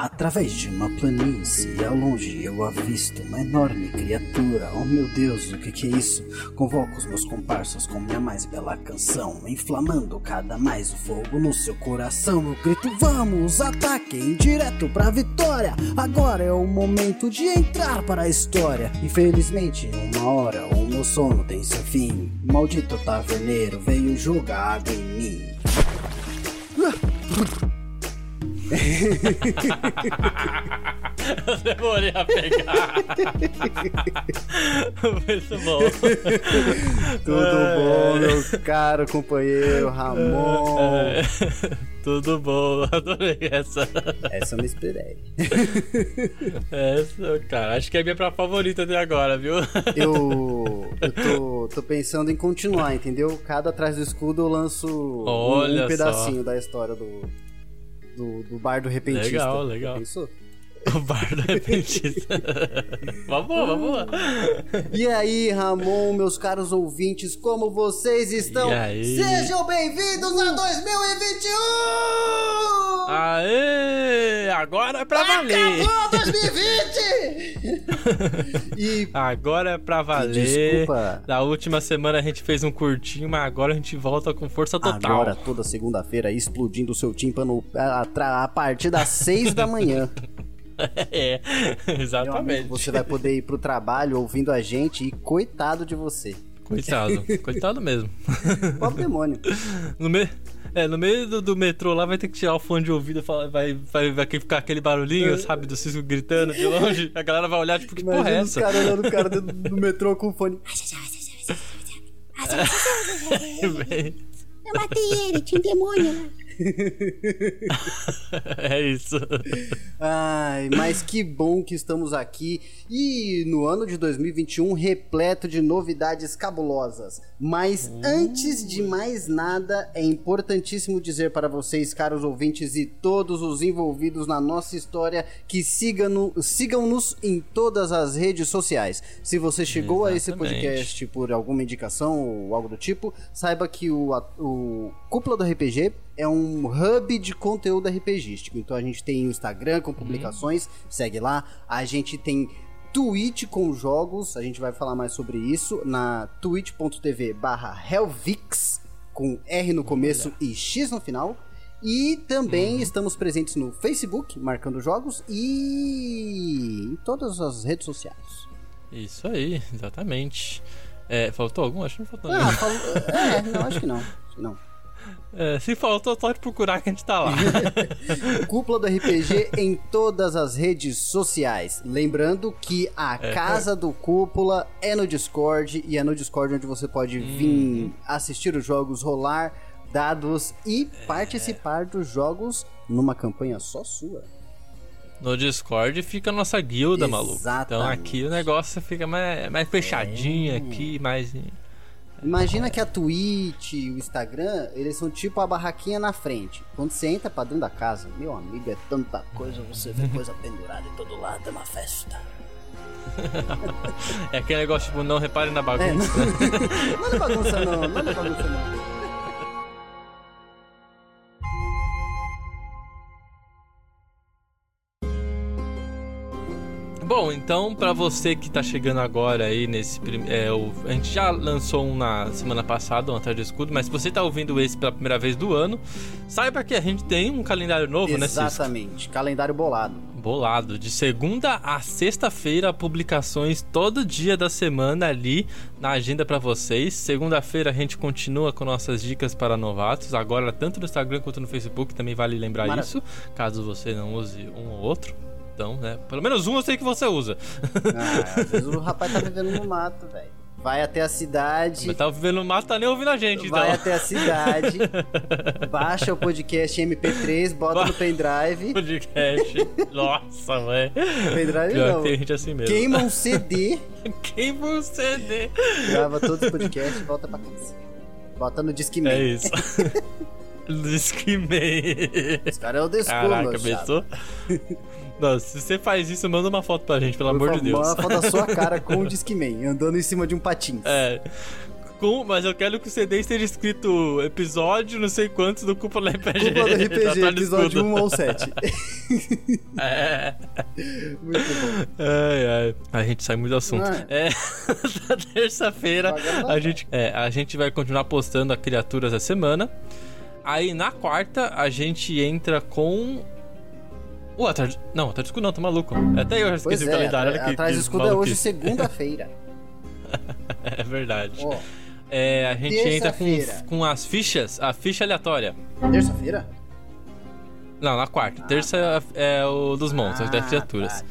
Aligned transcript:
Através 0.00 0.52
de 0.52 0.68
uma 0.68 0.88
planície, 0.90 1.84
ao 1.84 1.92
longe 1.92 2.44
eu 2.44 2.62
avisto 2.62 3.20
uma 3.22 3.40
enorme 3.40 3.88
criatura. 3.88 4.70
Oh 4.76 4.84
meu 4.84 5.08
Deus, 5.08 5.52
o 5.52 5.58
que, 5.58 5.72
que 5.72 5.88
é 5.88 5.96
isso? 5.98 6.22
Convoco 6.54 6.96
os 6.96 7.04
meus 7.04 7.24
comparsas 7.24 7.84
com 7.84 7.98
minha 7.98 8.20
mais 8.20 8.46
bela 8.46 8.76
canção, 8.76 9.42
inflamando 9.48 10.20
cada 10.20 10.56
mais 10.56 10.92
o 10.92 10.96
fogo 10.98 11.40
no 11.40 11.52
seu 11.52 11.74
coração. 11.74 12.46
Eu 12.46 12.56
grito: 12.62 12.96
Vamos, 13.00 13.60
ataquem 13.60 14.36
direto 14.36 14.88
pra 14.90 15.10
vitória. 15.10 15.74
Agora 15.96 16.44
é 16.44 16.52
o 16.52 16.64
momento 16.64 17.28
de 17.28 17.46
entrar 17.46 18.00
para 18.04 18.22
a 18.22 18.28
história. 18.28 18.92
Infelizmente, 19.02 19.90
uma 20.14 20.30
hora 20.30 20.64
o 20.76 20.86
meu 20.86 21.02
sono 21.02 21.42
tem 21.42 21.64
seu 21.64 21.82
fim. 21.82 22.30
Maldito 22.44 22.96
taverneiro 22.98 23.80
veio 23.80 24.16
jogar 24.16 24.76
água 24.76 24.94
em 24.94 25.18
mim. 25.18 25.42
Eu 31.46 31.56
demorei 31.58 32.12
a 32.14 32.24
pegar. 32.24 32.94
Muito 35.26 35.58
bom. 35.64 35.80
Tudo 37.24 37.56
bom, 37.76 38.18
meu 38.18 38.60
caro 38.64 39.06
companheiro 39.06 39.88
Ramon? 39.90 41.22
Tudo 42.02 42.38
bom, 42.38 42.84
adorei 42.90 43.38
essa. 43.50 43.86
Essa 44.30 44.54
eu 44.54 44.58
não 44.58 44.64
esperei. 44.64 45.18
Essa, 46.72 47.38
cara, 47.48 47.76
acho 47.76 47.90
que 47.90 47.98
é 47.98 48.00
a 48.00 48.02
minha 48.02 48.16
pra 48.16 48.30
favorita 48.30 48.84
até 48.84 48.96
agora, 48.96 49.36
viu? 49.36 49.56
Eu, 49.94 50.90
eu 51.00 51.12
tô, 51.12 51.68
tô 51.74 51.82
pensando 51.82 52.30
em 52.30 52.36
continuar, 52.36 52.94
entendeu? 52.94 53.38
Cada 53.46 53.70
atrás 53.70 53.96
do 53.96 54.02
escudo 54.02 54.42
eu 54.42 54.48
lanço 54.48 54.86
um, 54.88 55.24
Olha 55.28 55.84
um 55.84 55.88
pedacinho 55.88 56.38
só. 56.38 56.42
da 56.44 56.56
história 56.56 56.94
do, 56.94 57.28
do, 58.18 58.42
do 58.42 58.58
bardo 58.58 58.88
repentista. 58.88 59.30
Legal, 59.30 59.62
legal. 59.62 59.98
Pensou? 59.98 60.28
O 60.94 61.00
bar 61.00 61.34
do 61.36 61.42
repentista. 61.42 62.40
vamos, 63.28 63.66
vamos. 63.66 64.06
E 64.92 65.06
aí, 65.06 65.50
Ramon, 65.50 66.14
meus 66.14 66.38
caros 66.38 66.72
ouvintes, 66.72 67.36
como 67.36 67.70
vocês 67.70 68.32
estão? 68.32 68.70
E 68.70 68.74
aí? 68.74 69.16
Sejam 69.16 69.66
bem-vindos 69.66 70.32
a 70.40 70.52
2021! 70.52 71.50
Aê! 73.10 74.50
Agora 74.50 75.00
é 75.00 75.04
pra 75.04 75.22
valer! 75.24 75.82
Acabou 75.82 76.10
2020! 76.20 77.58
e 78.78 79.08
Agora 79.12 79.70
é 79.72 79.78
pra 79.78 80.02
valer. 80.02 80.32
Desculpa. 80.32 81.22
Na 81.26 81.40
última 81.42 81.80
semana 81.80 82.18
a 82.18 82.22
gente 82.22 82.42
fez 82.42 82.62
um 82.64 82.70
curtinho, 82.70 83.28
mas 83.28 83.42
agora 83.44 83.72
a 83.72 83.76
gente 83.76 83.96
volta 83.96 84.32
com 84.32 84.48
força 84.48 84.78
total. 84.80 85.12
agora, 85.12 85.34
toda 85.34 85.62
segunda-feira, 85.62 86.30
explodindo 86.32 86.92
o 86.92 86.94
seu 86.94 87.12
tímpano 87.12 87.62
a, 87.74 88.06
a- 88.14 88.44
a 88.44 88.48
partir 88.48 88.90
das 88.90 89.08
6 89.08 89.52
da 89.54 89.66
manhã. 89.66 90.08
é, 91.10 91.40
Meu 91.86 91.94
amigo, 91.96 92.02
exatamente. 92.02 92.68
você 92.68 92.90
vai 92.90 93.02
poder 93.04 93.34
ir 93.36 93.42
pro 93.42 93.58
trabalho 93.58 94.18
ouvindo 94.18 94.50
a 94.52 94.60
gente 94.62 95.04
e 95.04 95.10
coitado 95.10 95.84
de 95.84 95.94
você. 95.94 96.34
Coitado, 96.64 97.24
coitado 97.42 97.80
mesmo. 97.80 98.08
Pobre 98.78 99.02
demônio. 99.02 99.40
No, 99.98 100.08
me... 100.08 100.28
é, 100.74 100.86
no 100.86 100.98
meio 100.98 101.26
do, 101.26 101.40
do 101.42 101.56
metrô 101.56 101.94
lá 101.94 102.04
vai 102.06 102.16
ter 102.18 102.28
que 102.28 102.38
tirar 102.38 102.54
o 102.54 102.58
fone 102.60 102.84
de 102.84 102.92
ouvido 102.92 103.20
e 103.20 103.22
falar- 103.22 103.48
vai, 103.48 103.72
vai, 103.74 104.12
vai 104.12 104.26
ficar 104.26 104.58
aquele 104.58 104.80
barulhinho, 104.80 105.36
sabe, 105.38 105.66
do 105.66 105.74
Cisco 105.74 106.02
gritando 106.02 106.52
de 106.52 106.64
longe. 106.66 107.10
A 107.14 107.22
galera 107.22 107.48
vai 107.48 107.58
olhar, 107.58 107.80
tipo, 107.80 107.94
que 107.96 108.04
porra 108.04 108.16
é 108.16 108.20
Imagina 108.20 108.40
essa? 108.42 108.60
caras 108.60 108.76
olhando 108.84 109.06
o 109.06 109.10
cara 109.10 109.28
do, 109.28 109.40
do 109.40 109.76
metrô 109.76 110.14
com 110.14 110.28
o 110.28 110.32
fone. 110.32 110.60
Eu 114.64 114.74
matei 114.74 115.10
ele, 115.28 115.40
tinha 115.40 115.58
um 115.58 115.62
demônio 115.62 116.12
lá. 116.22 116.28
é 118.58 118.80
isso. 118.80 119.16
Ai, 119.98 120.68
mas 120.76 121.02
que 121.02 121.22
bom 121.22 121.62
que 121.62 121.74
estamos 121.74 122.12
aqui 122.12 122.60
e 122.90 123.44
no 123.46 123.66
ano 123.66 123.86
de 123.86 123.96
2021 123.96 124.72
repleto 124.72 125.48
de 125.48 125.60
novidades 125.60 126.34
cabulosas. 126.36 127.20
Mas 127.38 127.90
antes 128.04 128.66
de 128.66 128.82
mais 128.82 129.28
nada, 129.28 129.90
é 129.94 130.02
importantíssimo 130.02 131.00
dizer 131.00 131.30
para 131.30 131.48
vocês, 131.48 131.94
caros 131.94 132.24
ouvintes 132.24 132.74
e 132.74 132.86
todos 132.86 133.42
os 133.42 133.62
envolvidos 133.62 134.26
na 134.26 134.40
nossa 134.40 134.76
história, 134.76 135.24
que 135.46 135.62
sigam- 135.62 136.32
sigam-nos 136.40 137.16
em 137.22 137.40
todas 137.40 137.92
as 137.92 138.16
redes 138.16 138.48
sociais. 138.48 139.02
Se 139.22 139.38
você 139.38 139.64
chegou 139.64 140.04
a 140.04 140.12
esse 140.14 140.30
Exatamente. 140.30 140.54
podcast 140.54 141.06
por 141.06 141.32
alguma 141.32 141.62
indicação 141.62 142.18
ou 142.46 142.54
algo 142.54 142.68
do 142.68 142.76
tipo, 142.76 143.14
saiba 143.32 143.68
que 143.68 143.90
o, 143.90 144.10
o 144.38 144.90
Cúpula 145.08 145.36
do 145.36 145.44
RPG 145.44 145.92
é 146.18 146.26
um 146.28 146.66
hub 146.66 147.18
de 147.18 147.34
conteúdo 147.34 147.88
RPGístico. 147.88 148.58
Então 148.58 148.76
a 148.76 148.82
gente 148.82 149.02
tem 149.02 149.26
o 149.26 149.30
Instagram 149.30 149.80
com 149.80 149.94
publicações, 149.94 150.68
segue 150.90 151.20
lá. 151.20 151.44
A 151.66 151.84
gente 151.84 152.18
tem 152.18 152.50
Twitch 152.92 153.44
com 153.46 153.72
jogos, 153.72 154.36
a 154.36 154.42
gente 154.42 154.60
vai 154.60 154.72
falar 154.72 154.94
mais 154.96 155.12
sobre 155.12 155.38
isso 155.38 155.80
na 155.84 156.26
twitch.tv 156.42 157.32
barra 157.34 157.80
Helvix, 157.90 158.80
com 159.14 159.38
R 159.46 159.72
no 159.72 159.84
começo 159.84 160.32
e 160.40 160.54
X 160.54 160.90
no 160.90 161.00
final. 161.00 161.36
E 161.80 162.16
também 162.26 162.82
estamos 162.82 163.14
presentes 163.14 163.54
no 163.54 163.70
Facebook, 163.70 164.36
marcando 164.36 164.80
jogos, 164.80 165.22
e 165.28 166.88
em 166.92 166.96
todas 167.04 167.40
as 167.40 167.62
redes 167.62 167.84
sociais. 167.84 168.48
Isso 168.90 169.28
aí, 169.28 169.62
exatamente. 169.72 170.60
É, 171.08 171.30
faltou 171.30 171.62
algum? 171.64 171.84
Acho 171.84 171.96
que 171.96 172.02
não 172.02 172.06
faltou 172.08 172.32
Ah, 172.32 172.38
nenhum. 172.38 172.52
falou... 172.52 172.76
é, 173.16 173.42
não, 173.46 173.60
acho 173.62 173.80
que 173.80 173.86
não. 173.86 173.96
Acho 173.96 174.34
que 174.34 174.42
não. 174.42 174.58
É, 175.34 175.58
se 175.58 175.74
faltou, 175.76 176.16
só 176.18 176.32
de 176.32 176.40
procurar 176.40 176.80
que 176.80 176.88
a 176.88 176.92
gente 176.92 177.04
tá 177.04 177.20
lá. 177.20 177.32
Cúpula 178.48 178.78
do 178.78 178.86
RPG 178.86 179.50
em 179.58 179.76
todas 179.90 180.34
as 180.34 180.56
redes 180.56 180.96
sociais. 180.98 181.82
Lembrando 181.84 182.50
que 182.60 182.88
a 182.96 183.18
É. 183.20 183.32
casa 183.32 183.76
do 183.76 183.92
Cúpula 183.92 184.66
é 184.80 184.96
no 184.96 185.06
Discord 185.06 185.84
e 185.86 185.98
é 185.98 186.02
no 186.04 186.14
Discord 186.14 186.54
onde 186.54 186.66
você 186.66 186.88
pode 186.88 187.18
Uhum. 187.18 187.36
vir 187.36 187.92
assistir 188.06 188.56
os 188.56 188.64
jogos, 188.64 189.02
rolar 189.02 189.52
dados 189.92 190.54
e 190.66 190.88
É. 191.02 191.06
participar 191.06 191.84
dos 191.86 192.08
jogos 192.08 192.66
numa 192.88 193.14
campanha 193.14 193.58
só 193.58 193.84
sua. 193.84 194.24
No 195.20 195.36
Discord 195.36 196.00
fica 196.02 196.30
a 196.30 196.32
nossa 196.32 196.60
guilda, 196.60 197.08
maluco. 197.08 197.32
Então 197.40 197.50
Exatamente. 197.52 197.92
aqui 198.00 198.24
o 198.24 198.30
negócio 198.30 198.80
fica 198.80 199.06
mais, 199.06 199.50
mais 199.50 199.68
fechadinho 199.68 200.52
É. 200.52 200.56
aqui, 200.58 200.98
mais. 201.00 201.34
Imagina 202.22 202.68
que 202.68 202.80
a 202.80 202.86
Twitch 202.86 203.74
e 203.74 203.90
o 203.90 203.98
Instagram, 203.98 204.68
eles 204.74 204.96
são 204.96 205.08
tipo 205.08 205.40
a 205.40 205.46
barraquinha 205.46 205.98
na 206.00 206.12
frente. 206.12 206.64
Quando 206.74 206.90
você 206.90 207.06
entra 207.08 207.30
pra 207.30 207.44
dentro 207.44 207.60
da 207.60 207.70
casa, 207.70 208.08
meu 208.18 208.36
amigo, 208.36 208.68
é 208.70 208.76
tanta 208.90 209.24
coisa, 209.34 209.62
você 209.62 209.92
vê 209.92 210.08
coisa 210.08 210.32
pendurada 210.42 210.86
em 210.86 210.96
todo 210.96 211.18
lado, 211.20 211.42
é 211.46 211.50
uma 211.50 211.64
festa. 211.64 212.20
É 214.32 214.38
aquele 214.38 214.60
negócio, 214.60 214.90
tipo, 214.90 215.02
não 215.02 215.18
repare 215.18 215.50
na 215.50 215.60
É, 215.60 215.62
bagunça. 215.62 216.12
não, 216.18 216.26
não 216.98 217.06
é 217.12 217.18
bagunça 217.18 217.60
não, 217.64 217.88
não 217.88 217.98
é 218.00 218.14
bagunça 218.14 218.42
não. 218.42 218.77
Bom, 227.18 227.32
então 227.32 227.74
pra 227.74 227.92
você 227.92 228.36
que 228.36 228.48
tá 228.48 228.62
chegando 228.62 229.00
agora 229.00 229.46
aí 229.46 229.66
nesse 229.66 230.00
é, 230.28 230.52
o- 230.52 230.72
a 230.86 230.92
gente 230.92 231.12
já 231.12 231.30
lançou 231.32 231.84
um 231.84 231.96
na 231.96 232.30
semana 232.30 232.62
passada, 232.62 233.10
um 233.12 233.16
atrás 233.16 233.34
do 233.34 233.42
escudo, 233.42 233.74
mas 233.74 233.86
se 233.86 233.92
você 233.92 234.08
tá 234.08 234.22
ouvindo 234.22 234.60
esse 234.60 234.78
pela 234.78 234.92
primeira 234.92 235.18
vez 235.18 235.34
do 235.34 235.52
ano, 235.52 235.80
saiba 236.28 236.62
que 236.62 236.76
a 236.76 236.80
gente 236.80 237.02
tem 237.02 237.28
um 237.30 237.42
calendário 237.42 237.88
novo, 237.88 238.16
né, 238.16 238.28
Cisco? 238.28 238.44
Exatamente, 238.44 239.08
calendário 239.08 239.52
bolado. 239.52 239.96
Bolado, 240.14 240.78
de 240.78 240.90
segunda 240.92 241.56
a 241.56 241.80
sexta-feira, 241.80 242.72
publicações 242.72 243.62
todo 243.72 244.04
dia 244.04 244.36
da 244.36 244.48
semana 244.48 245.08
ali 245.08 245.44
na 245.80 245.90
agenda 245.90 246.24
pra 246.24 246.38
vocês. 246.38 246.94
Segunda-feira 246.94 247.70
a 247.70 247.72
gente 247.72 247.98
continua 247.98 248.52
com 248.52 248.64
nossas 248.64 249.02
dicas 249.02 249.34
para 249.34 249.56
novatos, 249.56 250.14
agora 250.14 250.52
tanto 250.52 250.78
no 250.78 250.86
Instagram 250.86 251.20
quanto 251.20 251.40
no 251.40 251.48
Facebook, 251.48 251.96
também 251.96 252.14
vale 252.14 252.38
lembrar 252.38 252.68
Maravilha. 252.68 252.86
isso, 252.88 253.02
caso 253.34 253.64
você 253.64 253.92
não 253.92 254.14
use 254.14 254.48
um 254.56 254.68
ou 254.70 254.78
outro. 254.82 255.16
Então, 255.58 255.76
né, 255.76 255.98
pelo 256.08 256.22
menos 256.22 256.46
um 256.46 256.54
eu 256.54 256.62
sei 256.62 256.76
que 256.76 256.84
você 256.84 257.04
usa. 257.04 257.36
Ah, 257.96 258.40
às 258.40 258.48
vezes 258.48 258.68
o 258.68 258.78
rapaz 258.78 259.12
tá 259.12 259.18
vivendo 259.18 259.50
no 259.50 259.66
mato, 259.66 260.06
velho. 260.06 260.28
Vai 260.62 260.82
até 260.82 261.00
a 261.00 261.08
cidade, 261.08 261.84
Mas 261.86 261.96
tá 261.96 262.08
vivendo 262.08 262.36
no 262.36 262.44
mato, 262.44 262.66
tá 262.68 262.78
nem 262.78 262.88
ouvindo 262.88 263.10
a 263.10 263.16
gente, 263.16 263.46
então. 263.46 263.58
vai 263.58 263.72
até 263.72 263.92
a 263.92 263.98
cidade, 263.98 264.78
baixa 265.68 266.12
o 266.12 266.16
podcast 266.16 266.80
MP3, 266.80 267.54
bota 267.54 267.84
no 267.86 267.92
pendrive. 267.92 268.72
podcast. 268.74 269.68
Nossa, 269.92 270.60
velho. 270.64 270.92
Pendrive 271.34 271.72
Pior 271.72 271.92
não. 271.94 272.02
tem 272.02 272.18
gente 272.18 272.32
assim 272.32 272.54
mesmo. 272.54 272.72
Queima 272.74 272.98
um 272.98 273.10
CD, 273.10 273.78
Quem 274.22 274.52
você 274.56 275.16
CD? 275.18 275.50
grava 275.90 276.20
todos 276.20 276.40
os 276.42 276.50
podcasts 276.50 277.00
e 277.00 277.04
volta 277.04 277.26
pra 277.26 277.38
casa. 277.38 277.74
Bota 278.36 278.62
no 278.62 278.72
Discman. 278.72 279.10
É 279.12 279.22
isso. 279.24 279.50
Disquimei. 280.68 282.40
Esse 282.44 282.60
cara 282.60 282.78
é 282.78 282.82
o 282.82 282.88
Desculpa, 282.88 283.28
Caraca, 283.28 283.58
pensou? 283.58 284.04
Não, 285.20 285.38
se 285.38 285.60
você 285.60 285.78
faz 285.78 286.08
isso, 286.10 286.28
manda 286.28 286.48
uma 286.48 286.62
foto 286.62 286.84
pra 286.84 287.00
gente, 287.00 287.16
pelo 287.18 287.30
amor 287.30 287.52
de 287.52 287.60
Deus. 287.62 287.78
Uma 287.78 287.96
foto 287.96 288.20
da 288.20 288.30
sua 288.30 288.46
cara 288.46 288.78
com 288.80 288.96
o 288.98 289.06
Discman, 289.08 289.66
andando 289.66 289.98
em 289.98 290.02
cima 290.02 290.26
de 290.26 290.34
um 290.34 290.38
patins. 290.38 290.80
É. 290.84 291.20
com, 291.98 292.22
mas 292.22 292.44
eu 292.44 292.54
quero 292.54 292.78
que 292.78 292.86
o 292.86 292.90
CD 292.90 293.18
esteja 293.18 293.44
escrito 293.44 294.22
episódio 294.22 295.00
não 295.00 295.08
sei 295.08 295.28
quantos 295.28 295.64
do 295.64 295.74
Cúpula 295.74 296.12
RPG. 296.12 296.52
Cúpula 296.54 296.76
do 296.76 296.84
RPG, 296.84 297.06
Atalho 297.08 297.28
episódio 297.38 297.66
Escudo. 297.66 297.84
1 297.84 297.98
ao 297.98 298.10
7. 298.10 298.52
É. 299.80 300.34
Muito 301.22 301.48
bom. 301.54 301.86
Ai, 301.98 302.46
ai. 302.46 302.74
A 302.92 303.02
gente 303.04 303.24
sai 303.24 303.36
muito 303.36 303.50
do 303.50 303.56
assunto. 303.56 303.84
Ah, 303.84 304.06
É. 304.08 304.28
Na 305.08 305.16
terça-feira, 305.34 306.14
a 306.46 306.58
gente, 306.60 306.86
é, 306.92 307.10
a 307.10 307.28
gente 307.30 307.56
vai 307.56 307.70
continuar 307.70 308.04
postando 308.04 308.52
a 308.52 308.56
Criaturas 308.56 309.12
da 309.12 309.18
Semana. 309.20 309.70
Aí 310.48 310.72
na 310.72 310.90
quarta, 310.90 311.52
a 311.54 311.68
gente 311.68 312.18
entra 312.18 312.58
com. 312.58 313.22
O 314.34 314.46
atrás. 314.46 314.80
Não, 314.94 315.10
atrás 315.10 315.24
do 315.24 315.26
escudo 315.26 315.42
não, 315.42 315.52
tá 315.52 315.60
maluco. 315.60 315.94
Até 316.18 316.36
eu 316.42 316.46
já 316.56 316.58
Pois 316.62 316.80
esqueci 316.80 316.84
o 316.84 316.88
é, 316.88 316.92
calendário. 316.92 317.32
Que, 317.32 317.50
atrás 317.50 317.76
do 317.76 317.80
escudo 317.82 318.08
é 318.08 318.14
hoje 318.14 318.34
segunda-feira. 318.34 319.30
É 320.64 320.82
verdade. 320.82 321.44
Ó, 321.44 321.54
É, 322.10 322.46
a 322.50 322.54
gente 322.54 322.76
entra 322.76 323.12
com, 323.12 323.26
com 323.68 323.84
as 323.84 324.06
fichas, 324.06 324.58
a 324.58 324.72
ficha 324.72 325.04
aleatória. 325.04 325.54
terça-feira? 325.92 326.48
Não, 327.78 327.96
na 327.96 328.06
quarta. 328.06 328.42
Terça 328.44 329.02
é 329.14 329.44
o 329.44 329.76
dos 329.76 329.92
monstros, 329.92 330.30
das 330.30 330.44
Ah, 330.44 330.48
criaturas. 330.48 331.02
tá. 331.02 331.06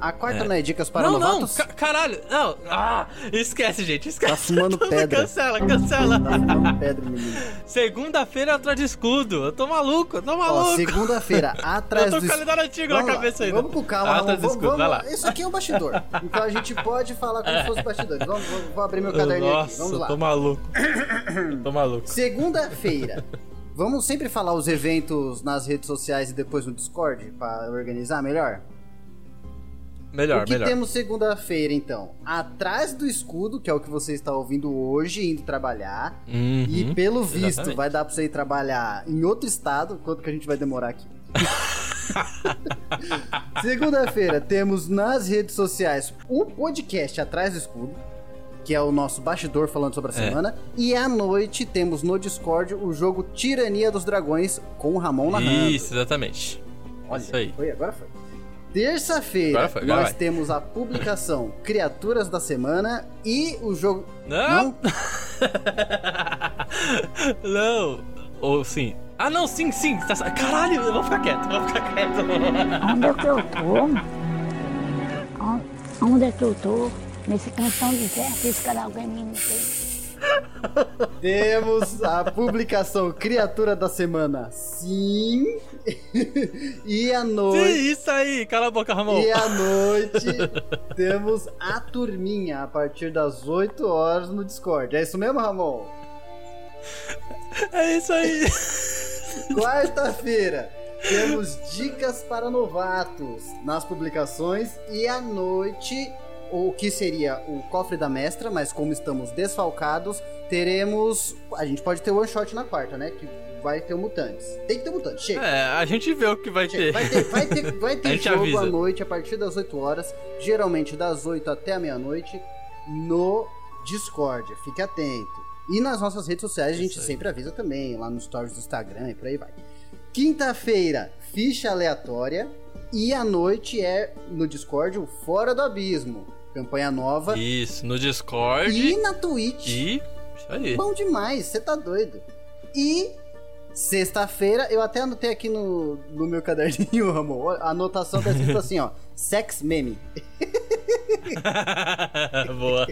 A 0.00 0.12
quarta 0.12 0.44
É. 0.44 0.48
não 0.48 0.54
é 0.54 0.62
dicas 0.62 0.88
para 0.88 1.02
não, 1.10 1.18
novatos? 1.18 1.56
não, 1.58 1.66
ca- 1.66 1.72
caralho. 1.74 2.18
Não, 2.30 2.56
ah, 2.70 3.06
esquece, 3.32 3.84
gente, 3.84 4.08
esquece. 4.08 4.30
Tá 4.32 4.36
fumando 4.36 4.78
pedra. 4.88 5.20
Cancela, 5.20 5.60
cancela. 5.60 6.18
Tá 6.18 6.30
fumando 6.32 6.78
pedra, 6.78 7.04
menino. 7.10 7.36
Segunda-feira 7.66 8.52
é 8.52 8.54
atrás 8.54 8.78
de 8.78 8.84
escudo. 8.84 9.44
Eu 9.44 9.52
tô 9.52 9.66
maluco, 9.66 10.16
eu 10.16 10.22
tô 10.22 10.36
maluco. 10.36 10.76
segunda-feira, 10.76 11.54
atrás 11.62 12.06
eu 12.12 12.12
tô 12.12 12.20
do 12.20 12.22
com 12.26 12.32
calendário 12.32 12.62
antigo 12.64 12.88
Vamos 12.94 13.06
na 13.06 13.12
lá, 13.12 13.18
cabeça 13.18 13.44
ainda. 13.44 13.56
Vamos 13.56 13.72
com 13.74 13.84
calma, 13.84 14.12
atrás 14.16 14.38
do 14.38 14.42
vamos, 14.48 14.56
escudo, 14.56 14.76
vai 14.78 14.88
lá. 14.88 14.98
vamos- 14.98 15.12
Isso 15.12 15.28
aqui 15.28 15.42
é 15.42 15.46
um 15.46 15.50
bastidor. 15.50 16.02
Então 16.22 16.42
a 16.42 16.48
gente 16.48 16.74
pode 16.74 17.14
falar 17.14 17.42
como 17.42 17.58
se 17.58 17.66
fosse 17.66 17.82
bastidores. 17.82 18.26
Vamos, 18.26 18.44
vou, 18.46 18.60
vou 18.74 18.84
abrir 18.84 19.00
meu 19.02 19.12
caderninho 19.12 19.52
aqui. 19.58 19.62
Nossa, 19.62 19.76
Vamos 19.78 19.92
eu 19.92 19.98
lá. 19.98 20.06
tô 20.06 20.16
maluco. 20.16 20.62
Eu 21.36 21.62
tô 21.62 21.72
maluco. 21.72 22.08
Segunda-feira. 22.08 23.24
Vamos 23.74 24.04
sempre 24.04 24.28
falar 24.28 24.52
os 24.52 24.66
eventos 24.68 25.42
nas 25.42 25.66
redes 25.66 25.86
sociais 25.86 26.30
e 26.30 26.32
depois 26.32 26.66
no 26.66 26.72
Discord 26.72 27.24
pra 27.38 27.68
organizar 27.70 28.22
melhor? 28.22 28.60
Melhor, 30.12 30.42
o 30.42 30.44
que 30.44 30.52
melhor. 30.52 30.68
temos 30.68 30.90
segunda-feira, 30.90 31.72
então? 31.72 32.10
Atrás 32.24 32.92
do 32.92 33.06
escudo, 33.06 33.60
que 33.60 33.70
é 33.70 33.74
o 33.74 33.78
que 33.78 33.88
você 33.88 34.12
está 34.12 34.34
ouvindo 34.36 34.74
hoje, 34.76 35.24
indo 35.28 35.42
trabalhar. 35.42 36.20
Uhum, 36.26 36.66
E 36.68 36.92
pelo 36.94 37.22
visto, 37.22 37.46
exatamente. 37.46 37.76
vai 37.76 37.88
dar 37.90 38.04
pra 38.04 38.12
você 38.14 38.24
ir 38.24 38.28
trabalhar 38.28 39.04
em 39.08 39.24
outro 39.24 39.48
estado, 39.48 40.00
quanto 40.04 40.22
que 40.22 40.28
a 40.28 40.32
gente 40.32 40.46
vai 40.46 40.56
demorar 40.56 40.88
aqui. 40.88 41.06
Segunda-feira, 43.62 44.40
temos 44.40 44.88
nas 44.88 45.28
redes 45.28 45.54
sociais 45.54 46.12
o 46.28 46.44
podcast 46.46 47.20
Atrás 47.20 47.52
do 47.52 47.58
Escudo, 47.58 47.90
que 48.64 48.74
é 48.74 48.80
o 48.80 48.92
nosso 48.92 49.20
bastidor 49.20 49.68
falando 49.68 49.94
sobre 49.94 50.12
a 50.12 50.14
É. 50.14 50.28
semana. 50.28 50.54
E 50.76 50.94
à 50.94 51.08
noite 51.08 51.64
temos 51.64 52.02
no 52.02 52.18
Discord 52.18 52.74
o 52.74 52.92
jogo 52.92 53.22
Tirania 53.34 53.90
dos 53.90 54.04
Dragões 54.04 54.60
com 54.78 54.94
o 54.94 54.98
Ramon 54.98 55.30
narrando. 55.30 55.70
Isso, 55.70 55.94
exatamente. 55.94 56.62
Olha, 57.08 57.20
Isso 57.20 57.34
aí. 57.36 57.52
foi, 57.56 57.70
agora 57.70 57.92
foi. 57.92 58.06
Terça-feira, 58.72 59.70
nós 59.82 60.02
vai. 60.04 60.12
temos 60.12 60.48
a 60.50 60.60
publicação 60.60 61.52
Criaturas 61.64 62.28
da 62.28 62.38
Semana 62.38 63.04
e 63.24 63.56
o 63.62 63.74
jogo. 63.74 64.04
Não? 64.28 64.74
Não. 67.42 68.00
Ou 68.40 68.64
sim. 68.64 68.94
Ah, 69.18 69.28
não, 69.28 69.46
sim, 69.46 69.70
sim. 69.70 69.98
Tá... 69.98 70.14
Caralho, 70.30 70.76
eu 70.82 70.92
vou 70.94 71.02
ficar 71.04 71.20
quieto, 71.20 71.44
eu 71.52 71.58
vou 71.60 71.68
ficar 71.68 71.94
quieto. 71.94 72.20
Onde 72.94 73.06
é 73.06 73.12
que 73.14 73.26
eu 73.26 73.42
tô? 73.42 73.84
On- 75.44 75.60
Onde 76.02 76.24
é 76.24 76.32
que 76.32 76.42
eu 76.42 76.54
tô? 76.62 76.90
Nesse 77.28 77.50
cantão 77.50 77.90
de 77.90 78.08
terra 78.08 78.34
que 78.40 78.48
esse 78.48 78.62
cara 78.64 78.84
alguém 78.84 79.06
me 79.06 79.32
tem. 79.36 79.79
Temos 81.20 82.02
a 82.02 82.24
publicação 82.30 83.12
Criatura 83.12 83.74
da 83.76 83.88
Semana, 83.88 84.50
sim. 84.50 85.44
e 86.84 87.12
à 87.12 87.22
Sim, 87.22 87.32
noite. 87.32 87.90
isso 87.92 88.10
aí. 88.10 88.46
Cala 88.46 88.66
a 88.68 88.70
boca, 88.70 88.92
Ramon. 88.94 89.20
E 89.20 89.30
à 89.32 89.48
noite 89.48 90.26
temos 90.94 91.48
a 91.58 91.80
turminha 91.80 92.62
a 92.62 92.66
partir 92.66 93.10
das 93.10 93.46
8 93.48 93.86
horas 93.86 94.28
no 94.28 94.44
Discord. 94.44 94.94
É 94.96 95.02
isso 95.02 95.16
mesmo, 95.18 95.40
Ramon? 95.40 95.86
É 97.72 97.96
isso 97.96 98.12
aí. 98.12 98.44
Quarta-feira 99.54 100.70
temos 101.08 101.58
dicas 101.72 102.22
para 102.22 102.50
novatos 102.50 103.42
nas 103.64 103.84
publicações 103.84 104.70
e 104.90 105.06
à 105.08 105.20
noite 105.20 106.12
o 106.52 106.72
que 106.72 106.90
seria 106.90 107.42
o 107.48 107.62
cofre 107.70 107.96
da 107.96 108.08
mestra, 108.08 108.50
mas 108.50 108.72
como 108.72 108.92
estamos 108.92 109.30
desfalcados, 109.32 110.22
teremos. 110.48 111.34
A 111.56 111.64
gente 111.66 111.82
pode 111.82 112.02
ter 112.02 112.10
one 112.10 112.26
shot 112.28 112.54
na 112.54 112.64
quarta, 112.64 112.96
né? 112.98 113.10
Que 113.10 113.28
vai 113.62 113.80
ter 113.80 113.94
o 113.94 113.98
mutantes. 113.98 114.46
Tem 114.66 114.78
que 114.78 114.84
ter 114.84 114.90
mutantes, 114.90 115.24
chega. 115.24 115.40
É, 115.46 115.62
a 115.64 115.84
gente 115.84 116.12
vê 116.14 116.26
o 116.26 116.36
que 116.36 116.50
vai 116.50 116.68
Chega. 116.68 116.84
ter. 116.84 116.92
Vai 116.92 117.08
ter, 117.08 117.24
vai 117.24 117.46
ter, 117.46 117.72
vai 117.78 117.96
ter 117.96 118.18
jogo 118.18 118.42
avisa. 118.42 118.60
à 118.60 118.66
noite 118.66 119.02
a 119.02 119.06
partir 119.06 119.36
das 119.36 119.56
8 119.56 119.78
horas, 119.78 120.14
geralmente 120.40 120.96
das 120.96 121.26
8 121.26 121.50
até 121.50 121.72
a 121.72 121.78
meia-noite, 121.78 122.40
no 122.88 123.46
Discord. 123.86 124.46
Fique 124.64 124.80
atento. 124.82 125.40
E 125.72 125.80
nas 125.80 126.00
nossas 126.00 126.26
redes 126.26 126.40
sociais 126.40 126.74
a 126.76 126.78
gente 126.80 126.92
Isso 126.92 127.00
aí. 127.00 127.06
sempre 127.06 127.28
avisa 127.28 127.52
também, 127.52 127.96
lá 127.96 128.10
nos 128.10 128.24
stories 128.24 128.52
do 128.54 128.58
Instagram 128.58 129.10
e 129.10 129.14
por 129.14 129.28
aí 129.28 129.36
vai. 129.36 129.50
Quinta-feira, 130.12 131.12
ficha 131.32 131.70
aleatória. 131.70 132.48
E 132.92 133.14
à 133.14 133.22
noite 133.22 133.80
é 133.80 134.12
no 134.28 134.48
Discord 134.48 134.98
o 134.98 135.06
Fora 135.06 135.54
do 135.54 135.62
Abismo. 135.62 136.26
Campanha 136.54 136.90
nova. 136.90 137.38
Isso, 137.38 137.86
no 137.86 137.98
Discord. 137.98 138.76
E 138.76 138.96
na 138.96 139.14
Twitch. 139.14 139.68
E. 139.68 140.02
Isso 140.36 140.46
aí. 140.48 140.76
Bom 140.76 140.92
demais, 140.92 141.46
você 141.46 141.60
tá 141.60 141.76
doido. 141.76 142.20
E 142.74 143.10
sexta-feira, 143.72 144.66
eu 144.70 144.80
até 144.80 145.00
anotei 145.00 145.30
aqui 145.30 145.48
no, 145.48 145.96
no 146.10 146.26
meu 146.26 146.42
caderninho, 146.42 147.10
amor. 147.16 147.58
A 147.60 147.70
anotação 147.70 148.22
tá 148.22 148.30
escrito 148.30 148.58
assim, 148.58 148.78
ó. 148.78 148.90
Sex 149.14 149.62
meme. 149.62 149.98
Boa. 152.58 152.86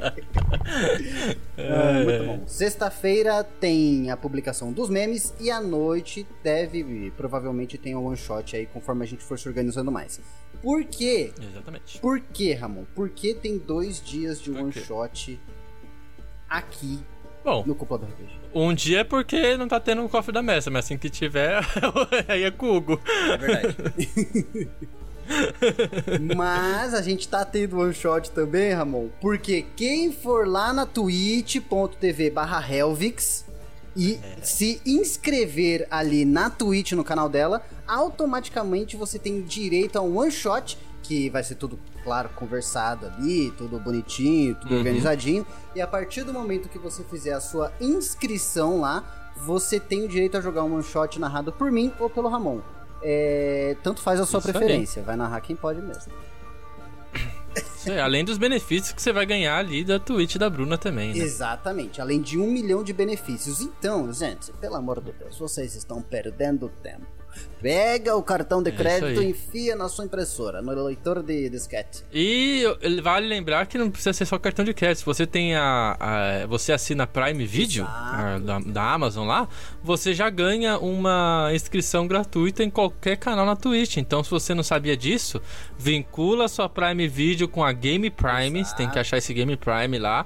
Ah, 1.57 2.05
muito 2.05 2.25
bom. 2.25 2.43
Sexta-feira 2.47 3.43
tem 3.43 4.11
a 4.11 4.17
publicação 4.17 4.73
dos 4.73 4.91
memes 4.91 5.33
e 5.41 5.51
à 5.51 5.61
noite 5.61 6.27
deve, 6.43 7.13
provavelmente 7.17 7.79
tem 7.79 7.97
um 7.97 8.07
one 8.07 8.17
shot 8.17 8.55
aí 8.55 8.67
conforme 8.67 9.05
a 9.05 9.07
gente 9.07 9.25
for 9.25 9.39
se 9.39 9.49
organizando 9.49 9.91
mais. 9.91 10.21
Por 10.63 10.85
quê? 10.85 11.33
Exatamente. 11.41 11.99
Por 12.01 12.21
quê, 12.21 12.53
Ramon? 12.55 12.85
Por 12.95 13.09
que 13.11 13.35
tem 13.35 13.59
dois 13.59 14.03
dias 14.03 14.41
de 14.41 14.51
one 14.51 14.73
shot 14.73 15.39
aqui 16.49 16.99
Bom, 17.45 17.63
no 17.67 17.75
Cúpula 17.75 18.01
do 18.01 18.07
RPG? 18.07 18.29
um 18.55 18.75
dia 18.75 19.01
é 19.01 19.05
porque 19.05 19.57
não 19.57 19.69
tá 19.69 19.79
tendo 19.79 20.05
o 20.05 20.09
cofre 20.09 20.33
da 20.33 20.43
mesa, 20.43 20.71
mas 20.71 20.85
assim 20.85 20.99
que 20.99 21.09
tiver, 21.09 21.61
aí 22.27 22.43
é 22.43 22.51
com 22.51 22.67
o 22.67 22.77
Hugo. 22.77 23.01
É 23.33 23.37
verdade. 23.37 23.77
Mas 26.35 26.95
a 26.95 27.03
gente 27.03 27.29
tá 27.29 27.45
tendo 27.45 27.79
one 27.79 27.93
shot 27.93 28.31
também, 28.31 28.73
Ramon. 28.73 29.09
Porque 29.21 29.67
quem 29.77 30.11
for 30.11 30.49
lá 30.49 30.73
na 30.73 30.87
twitch.tv 30.87 32.31
barra 32.31 32.67
Helvix 32.67 33.45
e 33.97 34.19
se 34.43 34.81
inscrever 34.87 35.87
ali 35.91 36.25
na 36.25 36.49
Twitch 36.49 36.93
no 36.93 37.05
canal 37.05 37.29
dela, 37.29 37.63
automaticamente 37.89 38.97
você 38.97 39.19
tem 39.19 39.43
direito 39.43 39.97
a 39.97 40.03
um 40.03 40.19
one 40.19 40.31
shot, 40.31 40.79
que 41.03 41.31
vai 41.31 41.43
ser 41.43 41.55
tudo, 41.55 41.79
claro, 42.05 42.29
conversado 42.37 43.07
ali, 43.07 43.51
tudo 43.53 43.81
bonitinho, 43.81 44.55
tudo 44.57 44.73
Uhum. 44.73 44.79
organizadinho. 44.79 45.47
E 45.75 45.81
a 45.81 45.87
partir 45.87 46.23
do 46.23 46.33
momento 46.33 46.69
que 46.69 46.79
você 46.79 47.03
fizer 47.05 47.33
a 47.33 47.41
sua 47.41 47.73
inscrição 47.81 48.81
lá, 48.81 49.33
você 49.37 49.81
tem 49.81 50.05
o 50.05 50.09
direito 50.09 50.37
a 50.37 50.41
jogar 50.41 50.65
um 50.65 50.75
one 50.75 50.83
shot 50.83 51.19
narrado 51.19 51.51
por 51.53 51.71
mim 51.73 51.93
ou 51.99 52.11
pelo 52.11 52.29
Ramon. 52.29 52.61
É, 53.03 53.77
tanto 53.83 54.03
faz 54.03 54.21
a 54.21 54.27
sua 54.27 54.39
Isso 54.41 54.49
aí. 54.49 54.53
preferência, 54.53 55.03
vai 55.03 55.17
narrar 55.17 55.41
quem 55.41 55.55
pode 55.57 55.81
mesmo. 55.81 56.13
Aí, 57.87 57.99
além 57.99 58.25
dos 58.25 58.37
benefícios 58.39 58.93
que 58.93 59.01
você 59.01 59.13
vai 59.13 59.25
ganhar 59.25 59.57
ali 59.57 59.83
da 59.85 59.99
Twitch 59.99 60.37
da 60.37 60.51
Bruna 60.51 60.77
também, 60.77 61.15
né? 61.15 61.19
Exatamente, 61.21 62.01
além 62.01 62.21
de 62.21 62.39
um 62.39 62.51
milhão 62.51 62.85
de 62.85 62.93
benefícios. 62.93 63.61
Então, 63.61 64.13
gente, 64.13 64.53
pelo 64.55 64.75
amor 64.77 65.01
de 65.01 65.13
Deus, 65.13 65.39
vocês 65.39 65.75
estão 65.75 66.03
perdendo 66.03 66.69
tempo. 66.83 67.07
Pega 67.61 68.15
o 68.15 68.23
cartão 68.23 68.63
de 68.63 68.71
É 68.71 68.73
crédito 68.73 69.19
aí. 69.21 69.27
e 69.27 69.31
enfia 69.31 69.75
na 69.75 69.89
sua 69.89 70.05
impressora, 70.05 70.63
no 70.63 70.73
leitor 70.85 71.23
de 71.25 71.49
disquete. 71.51 72.05
E 72.15 72.63
vale 73.03 73.27
lembrar 73.27 73.67
que 73.67 73.77
não 73.77 73.91
precisa 73.91 74.13
ser 74.13 74.27
só 74.27 74.39
cartão 74.39 74.65
de 74.65 74.73
crédito. 74.73 74.99
Se 75.01 75.05
você 75.05 75.27
tem 75.27 75.57
a, 75.57 75.97
a- 75.99 76.47
você 76.47 76.73
assina 76.73 77.05
Prime 77.07 77.45
Video 77.45 77.85
a- 77.85 78.39
da, 78.39 78.61
da 78.61 78.93
Amazon 78.93 79.27
lá, 79.27 79.49
você 79.83 80.15
já 80.15 80.31
ganha 80.31 80.79
uma 80.79 81.51
inscrição 81.53 82.07
gratuita 82.07 82.63
em 82.63 82.71
qualquer 82.71 83.17
canal 83.17 83.45
na 83.45 83.57
Twitch. 83.57 83.97
Então, 83.97 84.23
se 84.23 84.31
você 84.31 84.55
não 84.55 84.63
sabia 84.63 84.97
disso, 84.97 85.43
vincula 85.77 86.45
a 86.45 86.49
sua 86.49 86.69
Prime 86.69 87.09
Video 87.09 87.49
com 87.49 87.65
a 87.65 87.73
Game 87.73 88.09
Prime. 88.11 88.65
Você 88.65 88.77
tem 88.77 88.89
que 88.89 88.99
achar 89.01 89.17
esse 89.19 89.35
Game 89.35 89.57
Prime 89.57 89.99
lá. 89.99 90.25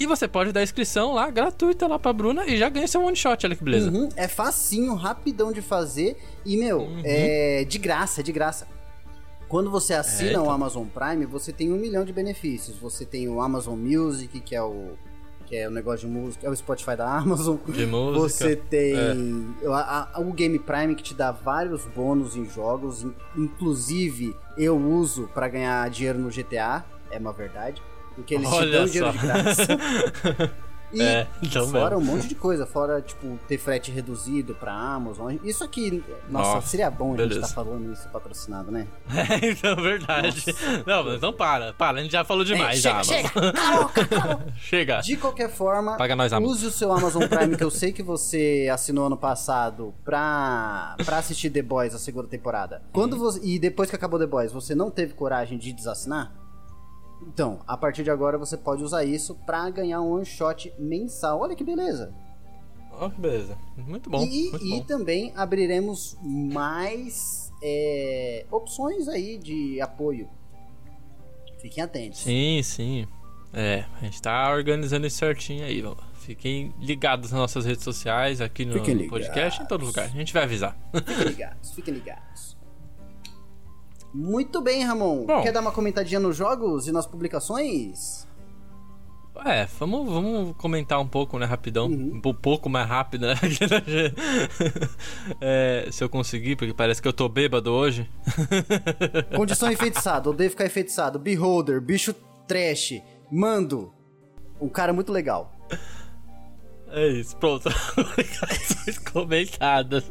E 0.00 0.06
você 0.06 0.26
pode 0.26 0.50
dar 0.50 0.62
inscrição 0.62 1.12
lá, 1.12 1.30
gratuita 1.30 1.86
lá 1.86 1.98
pra 1.98 2.10
Bruna 2.12 2.46
e 2.46 2.56
já 2.56 2.70
ganha 2.70 2.88
seu 2.88 3.02
one 3.04 3.14
shot, 3.14 3.44
olha 3.46 3.54
que 3.54 3.62
beleza. 3.62 3.90
Uhum, 3.90 4.08
é 4.16 4.26
facinho, 4.26 4.94
rapidão 4.94 5.52
de 5.52 5.60
fazer 5.60 6.16
e, 6.44 6.56
meu, 6.56 6.78
Uhum. 6.80 7.02
é 7.04 7.64
de 7.68 7.78
graça, 7.78 8.22
é 8.22 8.24
de 8.24 8.32
graça. 8.32 8.66
Quando 9.46 9.70
você 9.70 9.92
assina 9.92 10.28
É, 10.30 10.32
então. 10.32 10.46
o 10.46 10.50
Amazon 10.50 10.86
Prime, 10.86 11.26
você 11.26 11.52
tem 11.52 11.70
um 11.72 11.76
milhão 11.76 12.04
de 12.04 12.12
benefícios. 12.14 12.78
Você 12.78 13.04
tem 13.04 13.28
o 13.28 13.42
Amazon 13.42 13.78
Music, 13.78 14.40
que 14.40 14.54
é 14.56 14.62
o 14.62 14.92
que 15.46 15.56
é 15.56 15.66
o 15.66 15.70
negócio 15.72 16.06
de 16.06 16.14
música, 16.14 16.46
é 16.46 16.50
o 16.50 16.54
Spotify 16.54 16.94
da 16.96 17.08
Amazon. 17.18 17.56
De 17.66 17.84
música. 17.84 18.20
Você 18.44 18.54
tem 18.54 18.94
É. 18.94 19.66
a- 19.66 20.08
a- 20.14 20.20
o 20.20 20.32
Game 20.32 20.56
Prime 20.60 20.94
que 20.94 21.02
te 21.02 21.12
dá 21.12 21.32
vários 21.32 21.84
bônus 21.86 22.36
em 22.36 22.48
jogos, 22.48 23.02
in- 23.02 23.12
inclusive 23.36 24.34
eu 24.56 24.76
uso 24.78 25.28
pra 25.34 25.48
ganhar 25.48 25.90
dinheiro 25.90 26.20
no 26.20 26.30
GTA, 26.30 26.84
é 27.10 27.18
uma 27.18 27.32
verdade, 27.32 27.82
porque 28.20 28.34
eles 28.36 28.48
te 28.48 28.54
Olha 28.54 28.70
dão 28.78 28.86
só. 28.86 28.92
dinheiro 28.92 29.12
de 29.12 29.18
graça. 29.26 29.66
E 30.92 31.00
É, 31.00 31.24
então 31.40 31.68
fora 31.68 31.96
mesmo. 31.96 32.10
um 32.10 32.16
monte 32.16 32.26
de 32.26 32.34
coisa, 32.34 32.66
fora, 32.66 33.00
tipo, 33.00 33.38
ter 33.46 33.58
frete 33.58 33.92
reduzido 33.92 34.56
pra 34.56 34.72
Amazon. 34.72 35.36
Isso 35.44 35.62
aqui, 35.62 36.02
nossa, 36.28 36.54
Nossa, 36.54 36.66
seria 36.66 36.90
bom 36.90 37.10
a 37.14 37.16
gente 37.16 37.28
beleza. 37.28 37.40
estar 37.42 37.54
falando 37.54 37.92
isso 37.92 38.08
patrocinado, 38.08 38.72
né? 38.72 38.88
É, 39.40 39.50
então, 39.50 39.76
verdade. 39.76 40.44
Não, 40.84 41.04
mas 41.04 41.14
então 41.14 41.32
para, 41.32 41.72
para, 41.74 42.00
a 42.00 42.02
gente 42.02 42.10
já 42.10 42.24
falou 42.24 42.44
demais 42.44 42.84
É, 42.84 42.90
chega, 42.90 43.02
já. 43.04 43.04
chega, 43.04 43.52
caloca. 43.52 44.08
Chega. 44.58 45.00
De 45.00 45.16
qualquer 45.16 45.48
forma, 45.48 45.96
Paga 45.96 46.16
nós, 46.16 46.32
Amazon. 46.32 46.52
use 46.56 46.66
o 46.66 46.70
seu 46.72 46.90
Amazon 46.92 47.22
Prime, 47.28 47.56
que 47.56 47.62
eu 47.62 47.70
sei 47.70 47.92
que 47.92 48.02
você 48.02 48.68
assinou 48.72 49.06
ano 49.06 49.16
passado 49.16 49.94
pra, 50.04 50.96
pra 51.06 51.18
assistir 51.18 51.50
The 51.50 51.62
Boys, 51.62 51.94
a 51.94 52.00
segunda 52.00 52.26
temporada. 52.26 52.82
Quando 52.92 53.12
Uhum. 53.12 53.18
você, 53.20 53.40
e 53.44 53.60
depois 53.60 53.88
que 53.90 53.94
acabou 53.94 54.18
The 54.18 54.26
Boys, 54.26 54.50
você 54.50 54.74
não 54.74 54.90
teve 54.90 55.14
coragem 55.14 55.56
de 55.56 55.72
desassinar? 55.72 56.32
Então, 57.26 57.60
a 57.66 57.76
partir 57.76 58.02
de 58.02 58.10
agora 58.10 58.38
você 58.38 58.56
pode 58.56 58.82
usar 58.82 59.04
isso 59.04 59.34
pra 59.46 59.68
ganhar 59.70 60.00
um 60.00 60.12
one 60.12 60.24
shot 60.24 60.72
mensal. 60.78 61.40
Olha 61.40 61.54
que 61.54 61.64
beleza. 61.64 62.12
Ó, 62.92 63.08
que 63.08 63.20
beleza. 63.20 63.56
Muito 63.76 64.10
bom. 64.10 64.22
e 64.24 64.50
muito 64.50 64.66
e 64.66 64.70
bom. 64.70 64.84
também 64.84 65.32
abriremos 65.36 66.16
mais 66.22 67.52
é, 67.62 68.46
opções 68.50 69.08
aí 69.08 69.38
de 69.38 69.80
apoio. 69.80 70.28
Fiquem 71.60 71.84
atentos. 71.84 72.20
Sim, 72.20 72.60
sim. 72.62 73.06
É, 73.52 73.84
a 74.00 74.04
gente 74.04 74.20
tá 74.20 74.50
organizando 74.50 75.06
isso 75.06 75.18
certinho 75.18 75.64
aí. 75.64 75.82
Fiquem 76.14 76.74
ligados 76.78 77.30
nas 77.32 77.40
nossas 77.40 77.64
redes 77.64 77.82
sociais, 77.82 78.40
aqui 78.40 78.64
no 78.64 78.80
podcast, 79.08 79.62
em 79.62 79.66
todo 79.66 79.84
lugar. 79.84 80.04
A 80.04 80.08
gente 80.08 80.32
vai 80.32 80.44
avisar. 80.44 80.76
Fiquem 80.94 81.24
ligados, 81.28 81.70
fiquem 81.72 81.94
ligados. 81.94 82.56
Muito 84.12 84.60
bem, 84.60 84.84
Ramon. 84.84 85.26
Bom. 85.26 85.42
Quer 85.42 85.52
dar 85.52 85.60
uma 85.60 85.72
comentadinha 85.72 86.20
nos 86.20 86.36
jogos 86.36 86.88
e 86.88 86.92
nas 86.92 87.06
publicações? 87.06 88.28
É, 89.44 89.66
vamos, 89.78 90.10
vamos 90.10 90.56
comentar 90.56 91.00
um 91.00 91.06
pouco, 91.06 91.38
né, 91.38 91.46
rapidão. 91.46 91.86
Uhum. 91.86 92.20
Um 92.24 92.32
pouco 92.34 92.68
mais 92.68 92.86
rápido, 92.86 93.26
né? 93.26 93.34
É, 95.40 95.88
se 95.90 96.02
eu 96.02 96.08
conseguir, 96.08 96.56
porque 96.56 96.74
parece 96.74 97.00
que 97.00 97.08
eu 97.08 97.12
tô 97.12 97.28
bêbado 97.28 97.70
hoje. 97.70 98.08
Condição 99.34 99.70
enfeitiçada, 99.70 100.28
odeio 100.28 100.50
ficar 100.50 100.66
enfeitiçado. 100.66 101.18
Beholder, 101.18 101.80
bicho 101.80 102.14
trash, 102.46 103.00
mando. 103.30 103.92
Um 104.60 104.68
cara 104.68 104.92
muito 104.92 105.12
legal. 105.12 105.52
É 106.92 107.06
isso, 107.08 107.36
pronto. 107.36 107.68
Comentadas. 109.12 110.04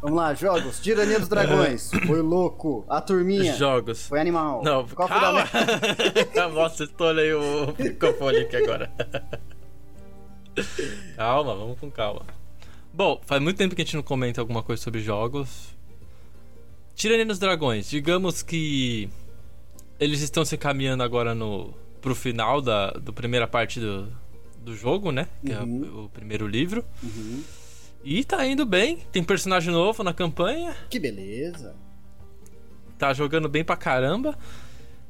Vamos 0.00 0.16
lá, 0.16 0.34
jogos. 0.34 0.78
Tirania 0.80 1.18
dos 1.18 1.28
Dragões. 1.28 1.90
Foi 2.06 2.20
louco. 2.20 2.84
A 2.88 3.00
turminha. 3.00 3.54
Jogos. 3.54 4.06
Foi 4.08 4.20
animal. 4.20 4.62
Não, 4.62 4.86
foi 4.86 5.06
calma. 5.08 5.44
da- 6.34 6.48
Nossa, 6.48 6.84
estourei 6.84 7.32
o 7.34 7.74
microfone 7.78 8.38
aqui 8.38 8.56
agora. 8.56 8.92
calma, 11.16 11.54
vamos 11.54 11.78
com 11.78 11.90
calma. 11.90 12.22
Bom, 12.92 13.20
faz 13.24 13.40
muito 13.42 13.56
tempo 13.56 13.74
que 13.74 13.82
a 13.82 13.84
gente 13.84 13.96
não 13.96 14.02
comenta 14.02 14.40
alguma 14.40 14.62
coisa 14.62 14.82
sobre 14.82 15.00
jogos. 15.00 15.74
Tirania 16.94 17.24
dos 17.24 17.38
Dragões, 17.38 17.88
digamos 17.88 18.42
que 18.42 19.08
eles 19.98 20.20
estão 20.20 20.44
se 20.44 20.58
caminhando 20.58 21.02
agora 21.02 21.34
no 21.34 21.72
pro 22.02 22.14
final 22.14 22.60
da 22.60 22.90
do 22.90 23.12
primeira 23.12 23.46
parte 23.46 23.80
do, 23.80 24.12
do 24.62 24.74
jogo, 24.76 25.10
né? 25.12 25.26
Que 25.44 25.52
é 25.52 25.60
Uhum. 25.60 25.82
o, 26.00 26.04
o 26.04 26.08
primeiro 26.08 26.46
livro. 26.46 26.84
Uhum. 27.02 27.42
E 28.04 28.24
tá 28.24 28.44
indo 28.46 28.64
bem, 28.66 28.98
tem 29.12 29.22
personagem 29.22 29.72
novo 29.72 30.02
na 30.02 30.12
campanha. 30.12 30.74
Que 30.90 30.98
beleza. 30.98 31.74
tá 32.98 33.12
jogando 33.12 33.48
bem 33.48 33.64
pra 33.64 33.76
caramba. 33.76 34.36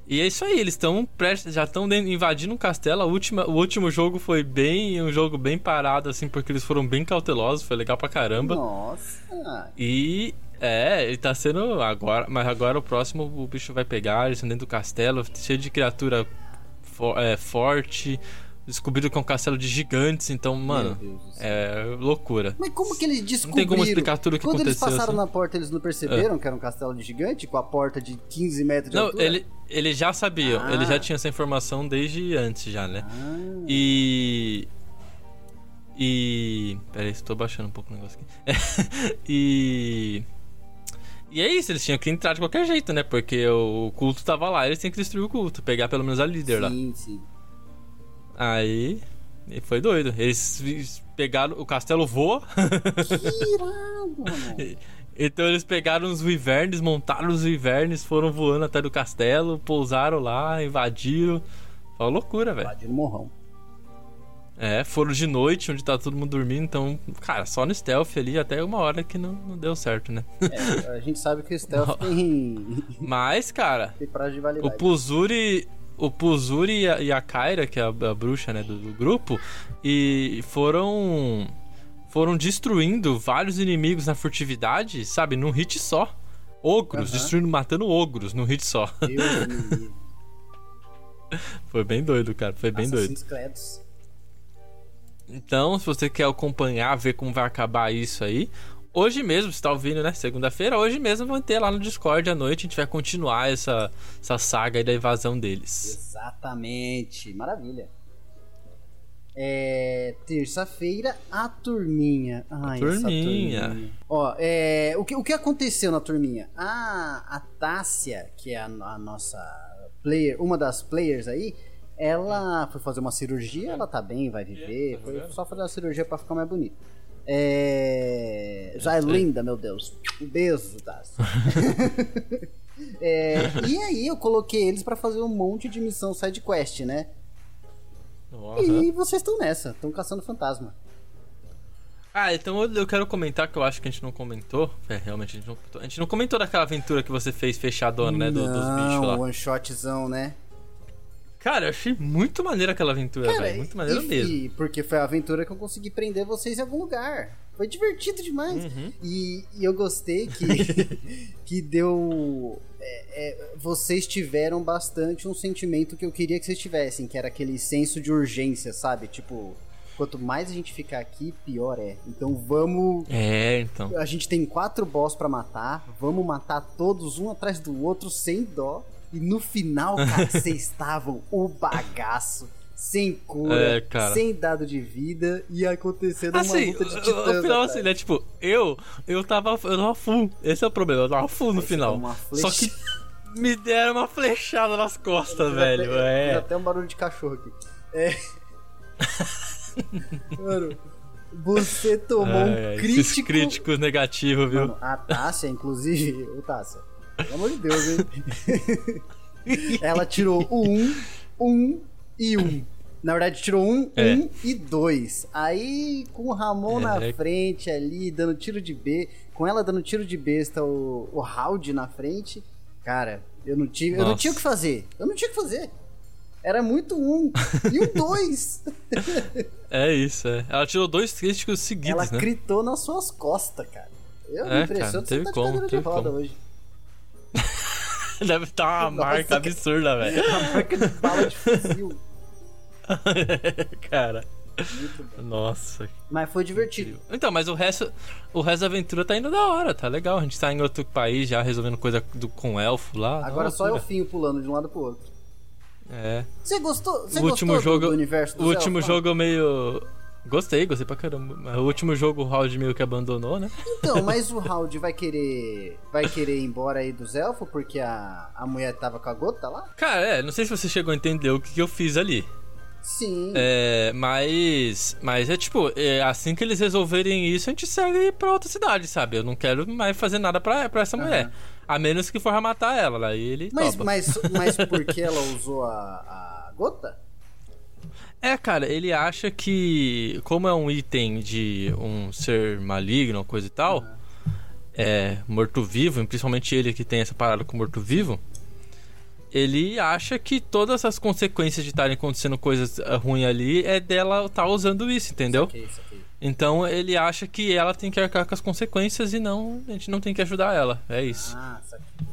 E 0.08 0.20
é 0.20 0.26
isso 0.26 0.44
aí, 0.44 0.58
eles 0.58 0.74
estão 0.74 1.08
já 1.46 1.64
estão 1.64 1.86
invadindo 1.92 2.52
um 2.52 2.56
castelo. 2.56 3.02
A 3.02 3.04
última, 3.04 3.46
o 3.46 3.52
último 3.52 3.90
jogo 3.90 4.18
foi 4.18 4.42
bem 4.42 5.00
um 5.00 5.12
jogo 5.12 5.38
bem 5.38 5.56
parado 5.56 6.08
assim, 6.10 6.28
porque 6.28 6.50
eles 6.52 6.64
foram 6.64 6.86
bem 6.86 7.04
cautelosos, 7.04 7.64
foi 7.66 7.76
legal 7.76 7.96
pra 7.96 8.08
caramba. 8.08 8.54
Nossa. 8.54 9.70
E 9.78 10.34
é, 10.60 11.04
ele 11.06 11.16
tá 11.16 11.34
sendo 11.34 11.80
agora, 11.82 12.26
mas 12.28 12.46
agora 12.48 12.78
o 12.78 12.82
próximo 12.82 13.24
o 13.24 13.46
bicho 13.46 13.72
vai 13.72 13.84
pegar, 13.84 14.26
eles 14.26 14.38
estão 14.38 14.48
dentro 14.48 14.66
do 14.66 14.68
castelo, 14.70 15.24
cheio 15.34 15.58
de 15.58 15.70
criatura 15.70 16.26
fo- 16.82 17.18
é, 17.18 17.36
forte. 17.36 18.18
Descobriram 18.72 19.10
que 19.10 19.18
é 19.18 19.20
um 19.20 19.24
castelo 19.24 19.58
de 19.58 19.68
gigantes, 19.68 20.30
então, 20.30 20.56
mano, 20.56 20.96
é 21.38 21.94
loucura. 22.00 22.56
Mas 22.58 22.70
como 22.70 22.96
que 22.96 23.04
eles 23.04 23.18
Não 23.20 23.26
descobriram? 23.26 23.56
tem 23.56 23.66
como 23.66 23.84
explicar 23.86 24.16
tudo 24.16 24.36
o 24.36 24.38
que 24.38 24.46
Quando 24.46 24.60
eles 24.60 24.76
aconteceu. 24.78 24.98
passaram 24.98 25.12
assim. 25.20 25.26
na 25.26 25.32
porta, 25.32 25.56
eles 25.58 25.70
não 25.70 25.78
perceberam 25.78 26.38
que 26.38 26.46
era 26.46 26.56
um 26.56 26.58
castelo 26.58 26.94
de 26.94 27.02
gigante 27.02 27.46
com 27.46 27.58
a 27.58 27.62
porta 27.62 28.00
de 28.00 28.16
15 28.30 28.64
metros 28.64 28.90
de 28.90 28.96
Não, 28.96 29.04
altura? 29.06 29.22
ele, 29.24 29.46
eles 29.68 29.96
já 29.98 30.10
sabiam, 30.14 30.58
Ah. 30.64 30.72
eles 30.72 30.88
já 30.88 30.98
tinham 30.98 31.16
essa 31.16 31.28
informação 31.28 31.86
desde 31.86 32.34
antes 32.34 32.72
já, 32.72 32.88
né? 32.88 33.04
Ah, 33.06 33.64
E. 33.68 34.66
E. 35.98 36.78
Pera 36.92 37.04
aí, 37.04 37.10
estou 37.12 37.36
baixando 37.36 37.68
um 37.68 37.72
pouco 37.72 37.92
o 37.92 37.96
negócio 37.96 38.18
aqui. 38.18 38.26
e. 39.28 40.22
E 41.30 41.40
é 41.40 41.48
isso, 41.50 41.72
eles 41.72 41.82
tinham 41.84 41.98
que 41.98 42.10
entrar 42.10 42.34
de 42.34 42.40
qualquer 42.40 42.66
jeito, 42.66 42.92
né? 42.92 43.02
Porque 43.02 43.46
o 43.48 43.90
culto 43.96 44.22
tava 44.22 44.50
lá, 44.50 44.66
eles 44.66 44.78
tinham 44.78 44.90
que 44.90 44.98
destruir 44.98 45.24
o 45.24 45.28
culto, 45.30 45.62
pegar 45.62 45.88
pelo 45.88 46.04
menos 46.04 46.20
a 46.20 46.26
líder 46.26 46.60
lá. 46.60 46.68
sim, 46.70 46.92
sim. 46.94 47.20
Aí. 48.36 49.00
E 49.48 49.60
foi 49.60 49.80
doido. 49.80 50.14
Eles 50.16 51.02
pegaram. 51.16 51.58
O 51.58 51.66
castelo 51.66 52.06
voa. 52.06 52.40
Que 52.40 53.54
irado, 53.54 54.14
mano. 54.18 54.76
então 55.18 55.46
eles 55.46 55.64
pegaram 55.64 56.10
os 56.10 56.22
wyverns, 56.22 56.80
montaram 56.80 57.28
os 57.28 57.44
wyverns, 57.44 58.04
foram 58.04 58.32
voando 58.32 58.64
até 58.64 58.80
do 58.80 58.90
castelo, 58.90 59.58
pousaram 59.58 60.18
lá, 60.20 60.62
invadiram. 60.62 61.42
Foi 61.96 62.06
uma 62.06 62.12
loucura, 62.12 62.54
velho. 62.54 62.66
Invadiram 62.66 62.92
o 62.92 62.96
morrão. 62.96 63.42
É, 64.58 64.84
foram 64.84 65.12
de 65.12 65.26
noite, 65.26 65.72
onde 65.72 65.82
tá 65.82 65.98
todo 65.98 66.16
mundo 66.16 66.30
dormindo, 66.30 66.62
então, 66.62 66.98
cara, 67.20 67.44
só 67.46 67.66
no 67.66 67.74
stealth 67.74 68.16
ali, 68.16 68.38
até 68.38 68.62
uma 68.62 68.78
hora 68.78 69.02
que 69.02 69.16
não, 69.18 69.32
não 69.32 69.56
deu 69.56 69.74
certo, 69.74 70.12
né? 70.12 70.24
É, 70.40 70.88
a 70.90 71.00
gente 71.00 71.18
sabe 71.18 71.42
que 71.42 71.54
o 71.54 71.58
stealth 71.58 71.98
tem, 71.98 72.84
Mas, 73.00 73.50
cara, 73.50 73.94
tem 73.98 74.06
prazo 74.06 74.34
de 74.34 74.38
o 74.38 74.42
validade. 74.42 74.76
Puzuri. 74.76 75.66
O 76.02 76.10
Puzuri 76.10 76.80
e 76.80 76.88
a, 76.88 77.00
e 77.00 77.12
a 77.12 77.22
Kyra, 77.22 77.64
que 77.64 77.78
é 77.78 77.82
a, 77.84 77.86
a 77.86 78.14
bruxa 78.14 78.52
né, 78.52 78.64
do, 78.64 78.76
do 78.76 78.92
grupo, 78.92 79.38
e 79.84 80.40
foram. 80.48 81.46
Foram 82.10 82.36
destruindo 82.36 83.18
vários 83.18 83.60
inimigos 83.60 84.06
na 84.06 84.14
furtividade, 84.16 85.04
sabe? 85.06 85.36
Num 85.36 85.50
hit 85.50 85.78
só. 85.78 86.14
Ogros, 86.60 87.10
Aham. 87.10 87.18
destruindo, 87.18 87.46
matando 87.48 87.88
ogros 87.88 88.34
num 88.34 88.44
hit 88.44 88.66
só. 88.66 88.92
Foi 91.68 91.84
bem 91.84 92.02
doido, 92.02 92.34
cara. 92.34 92.52
Foi 92.54 92.72
bem 92.72 92.90
doido. 92.90 93.12
Assassinos 93.12 93.22
credos. 93.22 93.80
Então, 95.28 95.78
se 95.78 95.86
você 95.86 96.10
quer 96.10 96.24
acompanhar, 96.24 96.96
ver 96.96 97.12
como 97.14 97.32
vai 97.32 97.44
acabar 97.44 97.94
isso 97.94 98.24
aí, 98.24 98.50
hoje 98.92 99.22
mesmo, 99.22 99.52
você 99.52 99.62
tá 99.62 99.70
ouvindo, 99.70 100.02
né? 100.02 100.12
Segunda-feira, 100.12 100.78
hoje 100.78 100.98
mesmo 100.98 101.26
vão 101.26 101.40
ter 101.40 101.58
lá 101.58 101.70
no 101.70 101.78
Discord 101.78 102.28
à 102.28 102.34
noite, 102.34 102.60
a 102.60 102.62
gente 102.68 102.76
vai 102.76 102.86
continuar 102.86 103.50
essa, 103.50 103.90
essa 104.20 104.38
saga 104.38 104.78
aí 104.78 104.84
da 104.84 104.92
invasão 104.92 105.38
deles. 105.38 105.96
Exatamente. 106.08 107.32
Maravilha. 107.34 107.88
É, 109.34 110.14
terça-feira, 110.26 111.16
a 111.30 111.48
turminha. 111.48 112.44
Ai, 112.50 112.82
essa 112.82 113.00
turminha. 113.00 113.90
Ó, 114.08 114.34
é, 114.38 114.94
o, 114.98 115.04
que, 115.04 115.16
o 115.16 115.22
que 115.22 115.32
aconteceu 115.32 115.90
na 115.90 116.00
turminha? 116.00 116.50
A, 116.54 117.24
a 117.28 117.40
Tássia, 117.40 118.30
que 118.36 118.52
é 118.52 118.58
a, 118.58 118.66
a 118.66 118.98
nossa 118.98 119.38
player, 120.02 120.40
uma 120.40 120.58
das 120.58 120.82
players 120.82 121.28
aí, 121.28 121.54
ela 121.96 122.66
foi 122.70 122.80
fazer 122.80 123.00
uma 123.00 123.12
cirurgia, 123.12 123.72
ela 123.72 123.86
tá 123.86 124.02
bem, 124.02 124.28
vai 124.28 124.44
viver. 124.44 125.00
Foi 125.02 125.22
só 125.30 125.46
fazer 125.46 125.62
uma 125.62 125.68
cirurgia 125.68 126.04
pra 126.04 126.18
ficar 126.18 126.34
mais 126.34 126.48
bonita. 126.48 126.76
É, 127.26 128.74
já 128.76 128.96
é 128.96 129.00
linda, 129.00 129.42
meu 129.42 129.56
Deus. 129.56 129.92
Um 130.20 130.26
beijo, 130.26 130.76
Tássia. 130.84 131.14
É, 133.00 133.36
e 133.68 133.76
aí 133.78 134.06
eu 134.08 134.16
coloquei 134.16 134.66
eles 134.68 134.82
pra 134.82 134.96
fazer 134.96 135.20
um 135.20 135.28
monte 135.28 135.68
de 135.68 135.78
missão 135.80 136.12
side 136.12 136.40
quest, 136.40 136.80
né? 136.80 137.06
Aham. 138.32 138.58
E 138.82 138.90
vocês 138.90 139.20
estão 139.20 139.38
nessa, 139.38 139.70
estão 139.70 139.92
caçando 139.92 140.20
fantasma. 140.22 140.74
Ah, 142.12 142.34
então 142.34 142.60
eu- 142.64 142.86
quero 142.86 143.06
comentar 143.06 143.46
que 143.46 143.56
eu 143.56 143.62
acho 143.62 143.80
que 143.80 143.88
a 143.88 143.90
gente 143.90 144.02
não 144.02 144.10
comentou. 144.10 144.68
É, 144.88 144.96
realmente 144.96 145.36
a 145.36 145.40
gente 145.40 145.46
não 145.48 145.54
comentou. 145.54 145.80
A 145.80 145.84
gente 145.84 146.00
não 146.00 146.06
comentou 146.06 146.38
daquela 146.38 146.64
aventura 146.64 147.02
que 147.02 147.10
você 147.12 147.30
fez 147.30 147.56
fechadona, 147.56 148.18
né? 148.18 148.30
do- 148.30 148.40
dos 148.42 148.74
bichos 148.74 149.06
lá. 149.06 149.16
one 149.16 149.32
shotzão, 149.32 150.08
né? 150.08 150.34
Cara, 151.42 151.66
eu 151.66 151.70
achei 151.70 151.96
muito 151.98 152.44
maneira 152.44 152.70
aquela 152.70 152.92
aventura, 152.92 153.32
velho. 153.40 153.56
Muito 153.56 153.76
maneira 153.76 154.00
mesmo. 154.00 154.50
porque 154.50 154.82
foi 154.82 154.98
a 154.98 155.04
aventura 155.04 155.44
que 155.44 155.50
eu 155.50 155.56
consegui 155.56 155.90
prender 155.90 156.24
vocês 156.24 156.58
em 156.58 156.60
algum 156.60 156.78
lugar. 156.78 157.36
Foi 157.56 157.66
divertido 157.66 158.22
demais. 158.22 158.64
Uhum. 158.64 158.92
E, 159.02 159.44
e 159.54 159.64
eu 159.64 159.74
gostei 159.74 160.28
que, 160.28 160.46
que 161.44 161.60
deu. 161.60 162.60
é, 162.80 163.50
vocês 163.56 164.06
tiveram 164.06 164.62
bastante 164.62 165.26
um 165.26 165.34
sentimento 165.34 165.96
que 165.96 166.06
eu 166.06 166.12
queria 166.12 166.38
que 166.38 166.46
vocês 166.46 166.58
tivessem, 166.58 167.08
que 167.08 167.18
era 167.18 167.28
aquele 167.28 167.58
senso 167.58 168.00
de 168.00 168.12
urgência, 168.12 168.72
sabe? 168.72 169.08
Tipo, 169.08 169.54
quanto 169.96 170.18
mais 170.18 170.48
a 170.48 170.52
gente 170.52 170.72
ficar 170.72 171.00
aqui, 171.00 171.34
pior 171.44 171.78
é. 171.78 171.96
Então 172.06 172.34
vamos. 172.34 173.04
É, 173.10 173.60
então. 173.60 173.96
A 173.98 174.04
gente 174.04 174.28
tem 174.28 174.46
quatro 174.46 174.86
boss 174.86 175.14
para 175.14 175.28
matar, 175.28 175.84
vamos 176.00 176.24
matar 176.24 176.60
todos 176.60 177.18
um 177.18 177.30
atrás 177.30 177.58
do 177.58 177.84
outro 177.84 178.08
sem 178.08 178.44
dó. 178.44 178.84
E 179.12 179.20
no 179.20 179.38
final, 179.40 179.96
cara, 179.96 180.26
vocês 180.30 180.62
estavam 180.62 181.22
o 181.30 181.48
bagaço 181.48 182.48
sem 182.74 183.12
cura, 183.12 183.54
É, 183.54 184.10
sem 184.12 184.34
dado 184.34 184.66
de 184.66 184.80
vida 184.80 185.44
e 185.48 185.64
acontecendo 185.66 186.34
uma 186.34 186.40
Assim, 186.40 186.72
luta 186.72 186.84
de 186.84 186.94
no 186.96 187.00
titãs. 187.00 187.24
final, 187.24 187.38
atrás. 187.62 187.70
assim, 187.70 187.82
né? 187.82 187.94
Tipo, 187.94 188.24
eu, 188.40 188.76
eu 189.06 189.22
tava, 189.22 189.50
eu 189.50 189.76
tava 189.76 189.94
full. 189.94 190.30
Esse 190.42 190.64
é 190.64 190.66
o 190.66 190.70
problema, 190.70 191.02
eu 191.02 191.08
tava 191.08 191.28
full 191.28 191.52
no 191.52 191.60
Aí 191.60 191.66
você 191.66 191.74
final. 191.74 191.94
uma 191.94 192.16
Só 192.32 192.50
que 192.50 192.72
me 193.38 193.54
deram 193.54 193.92
uma 193.92 194.08
flechada 194.08 194.76
nas 194.76 194.96
costas, 194.96 195.48
Fiz 195.48 195.54
velho. 195.56 195.84
até, 195.92 196.28
É. 196.30 196.34
até 196.34 196.56
um 196.56 196.62
barulho 196.62 196.88
de 196.88 196.96
cachorro 196.96 197.34
aqui. 197.34 197.52
É. 197.94 198.16
Mano, 200.38 200.76
você 201.32 201.96
tomou 201.96 202.26
Ai, 202.34 202.74
um 202.74 202.78
crítico. 202.78 203.00
Esses 203.00 203.24
críticos 203.24 203.78
negativos, 203.78 204.50
viu? 204.50 204.60
Mano, 204.62 204.76
a 204.80 204.96
Tássia, 204.96 205.48
inclusive, 205.48 206.24
o 206.24 206.42
Tássia, 206.42 206.80
pelo 207.24 207.34
amor 207.34 207.50
de 207.50 207.56
Deus, 207.58 207.88
hein? 207.88 209.02
Ela 209.82 210.06
tirou 210.06 210.46
o 210.50 210.68
1, 210.68 210.94
1 211.40 211.80
e 212.18 212.36
1. 212.36 212.64
Na 213.02 213.12
verdade, 213.14 213.42
tirou 213.42 213.64
1, 213.68 213.90
É. 213.96 214.14
1 214.14 214.30
e 214.44 214.54
2. 214.54 215.26
Aí, 215.34 216.06
com 216.12 216.26
o 216.28 216.32
Ramon 216.32 216.78
É. 216.80 216.82
na 216.82 217.12
frente 217.14 217.68
ali, 217.70 218.10
dando 218.10 218.34
tiro 218.34 218.60
de 218.60 218.72
B, 218.72 219.08
com 219.34 219.46
ela 219.46 219.64
dando 219.64 219.82
tiro 219.82 220.04
de 220.04 220.16
besta, 220.16 220.62
o, 220.62 221.08
o 221.12 221.20
Howdy 221.20 221.72
na 221.72 221.88
frente, 221.88 222.42
cara, 222.84 223.20
eu 223.44 223.56
não, 223.56 223.66
tive, 223.66 223.98
eu 223.98 224.04
não 224.04 224.14
tinha 224.14 224.32
o 224.32 224.36
que 224.36 224.40
fazer. 224.42 224.86
Eu 224.98 225.06
não 225.06 225.14
tinha 225.16 225.28
o 225.28 225.34
que 225.34 225.40
fazer. 225.40 225.68
Era 226.44 226.62
muito 226.62 226.96
um. 226.96 227.32
E 227.72 227.78
o 227.80 227.92
dois. 227.92 228.62
É 229.74 229.90
isso, 229.90 230.28
é. 230.28 230.44
Ela 230.50 230.66
tirou 230.66 230.86
dois 230.86 231.12
críticos 231.14 231.58
Ela 231.58 231.66
seguidos, 231.66 232.10
né? 232.10 232.18
gritou 232.18 232.62
nas 232.62 232.80
suas 232.80 233.10
costas, 233.10 233.66
cara. 233.68 233.88
Eu 234.28 234.44
É, 234.46 234.58
me 234.58 234.64
impressiono 234.64 235.06
cara, 235.06 235.06
você 235.06 235.24
tá 235.24 235.32
como, 235.32 235.60
de 235.62 235.66
teve 235.68 235.82
roda 235.82 236.10
como. 236.10 236.18
hoje. 236.20 236.36
Deve 238.26 238.44
estar 238.44 238.88
uma 238.88 238.90
Nossa, 238.90 239.08
marca 239.16 239.36
absurda, 239.36 239.96
velho. 239.98 240.24
A 240.34 240.40
marca 240.54 240.76
de 240.76 240.88
bala 240.88 241.26
de 241.26 241.36
fuzil. 241.36 241.98
Cara, 243.90 244.24
Muito 244.58 245.02
bom. 245.16 245.22
nossa. 245.22 245.88
Mas 246.10 246.30
foi 246.30 246.44
divertido. 246.44 246.98
Então, 247.10 247.30
mas 247.30 247.48
o 247.48 247.54
resto, 247.54 247.92
o 248.32 248.40
resto 248.40 248.60
da 248.60 248.66
aventura 248.66 249.04
tá 249.04 249.16
indo 249.16 249.30
da 249.30 249.46
hora, 249.48 249.72
tá 249.74 249.88
legal. 249.88 250.18
A 250.18 250.22
gente 250.22 250.38
tá 250.38 250.52
em 250.52 250.60
outro 250.60 250.84
país 250.84 251.28
já 251.28 251.42
resolvendo 251.42 251.76
coisa 251.76 252.02
do, 252.14 252.28
com 252.28 252.60
elfo 252.60 252.98
lá. 252.98 253.24
Agora 253.26 253.50
só 253.50 253.68
eu 253.68 253.78
finho 253.78 254.04
pulando 254.04 254.42
de 254.42 254.48
um 254.48 254.52
lado 254.52 254.68
pro 254.68 254.80
outro. 254.80 255.10
É. 255.90 256.24
Você 256.42 256.58
gostou? 256.60 257.08
Você 257.08 257.18
o 257.20 257.24
último 257.24 257.52
gostou 257.54 257.74
do- 257.78 257.80
jogo, 257.80 257.86
do, 257.86 257.92
universo 257.92 258.36
do 258.38 258.44
o 258.44 258.48
último 258.48 258.80
Zelda? 258.80 258.94
jogo 258.94 259.08
eu 259.08 259.14
meio 259.14 259.82
gostei, 260.26 260.66
gostei 260.66 260.86
pra 260.86 260.96
caramba. 260.96 261.36
Mas 261.36 261.56
O 261.56 261.62
último 261.62 261.94
jogo 261.94 262.22
o 262.22 262.26
Howard 262.26 262.58
meio 262.58 262.74
que 262.74 262.82
abandonou, 262.82 263.38
né? 263.38 263.50
Então, 263.78 264.02
mas 264.04 264.30
o 264.30 264.38
Howdy 264.38 264.78
vai 264.78 264.92
querer 264.92 265.78
vai 265.92 266.08
querer 266.08 266.38
ir 266.38 266.44
embora 266.44 266.80
aí 266.80 266.92
dos 266.92 267.14
elfos 267.14 267.48
porque 267.50 267.80
a, 267.80 268.30
a 268.34 268.46
mulher 268.46 268.74
tava 268.76 268.98
com 268.98 269.08
a 269.08 269.14
gota 269.14 269.48
lá? 269.48 269.62
Cara, 269.76 270.00
é, 270.00 270.22
não 270.22 270.32
sei 270.32 270.44
se 270.44 270.50
você 270.50 270.68
chegou 270.68 270.92
a 270.92 270.96
entender 270.96 271.30
o 271.30 271.40
que, 271.40 271.52
que 271.52 271.62
eu 271.62 271.68
fiz 271.68 271.96
ali. 271.96 272.24
Sim. 272.82 273.32
É, 273.36 273.92
mas. 273.94 274.96
Mas 275.00 275.30
é 275.30 275.36
tipo, 275.36 275.72
é, 275.76 276.02
assim 276.02 276.34
que 276.34 276.42
eles 276.42 276.58
resolverem 276.58 277.28
isso, 277.28 277.48
a 277.48 277.52
gente 277.52 277.66
segue 277.66 278.10
pra 278.12 278.32
outra 278.32 278.48
cidade, 278.48 278.88
sabe? 278.88 279.16
Eu 279.16 279.22
não 279.22 279.36
quero 279.36 279.66
mais 279.68 279.96
fazer 279.96 280.18
nada 280.18 280.40
pra, 280.40 280.68
pra 280.68 280.82
essa 280.82 280.96
mulher. 280.96 281.30
A 281.66 281.78
menos 281.78 282.10
que 282.10 282.18
for 282.18 282.38
matar 282.40 282.76
ela, 282.76 283.06
aí 283.06 283.20
ele. 283.20 283.50
Mas, 283.52 283.72
topa. 283.72 283.84
mas, 283.84 284.18
mas 284.32 284.56
porque 284.68 285.00
ela 285.00 285.20
usou 285.20 285.64
a, 285.64 285.70
a 285.70 286.52
gota? 286.56 286.98
É, 288.22 288.38
cara, 288.38 288.66
ele 288.66 288.92
acha 288.92 289.32
que, 289.32 290.20
como 290.22 290.46
é 290.46 290.54
um 290.54 290.70
item 290.70 291.18
de 291.18 291.74
um 291.76 292.12
ser 292.12 292.60
maligno, 292.60 293.24
coisa 293.24 293.48
e 293.48 293.50
tal, 293.50 293.84
é 294.72 295.18
morto-vivo, 295.26 296.06
principalmente 296.06 296.54
ele 296.54 296.72
que 296.72 296.84
tem 296.84 297.00
essa 297.00 297.14
parada 297.14 297.42
com 297.42 297.56
morto-vivo, 297.56 298.20
ele 299.32 299.76
acha 299.80 300.20
que 300.20 300.40
todas 300.40 300.84
as 300.84 301.00
consequências 301.00 301.64
de 301.64 301.70
estarem 301.70 301.94
acontecendo 301.94 302.38
coisas 302.38 302.78
ah, 302.78 302.96
ruins 302.96 303.24
ali 303.24 303.64
é 303.64 303.80
dela 303.80 304.26
estar 304.26 304.46
usando 304.46 304.88
isso, 304.88 305.12
entendeu? 305.12 305.48
Que 305.48 305.58
isso 305.58 305.80
aqui. 305.80 306.00
Então 306.20 306.64
ele 306.68 306.96
acha 306.96 307.26
que 307.26 307.52
ela 307.52 307.74
tem 307.74 307.90
que 307.90 307.98
arcar 307.98 308.24
com 308.24 308.34
as 308.34 308.40
consequências 308.40 309.12
e 309.12 309.18
não, 309.18 309.60
a 309.66 309.72
gente 309.72 309.90
não 309.90 310.00
tem 310.00 310.14
que 310.14 310.22
ajudar 310.22 310.54
ela. 310.54 310.80
É 310.88 311.02
isso. 311.02 311.34
Ah, 311.36 311.60
saquei. 311.64 312.11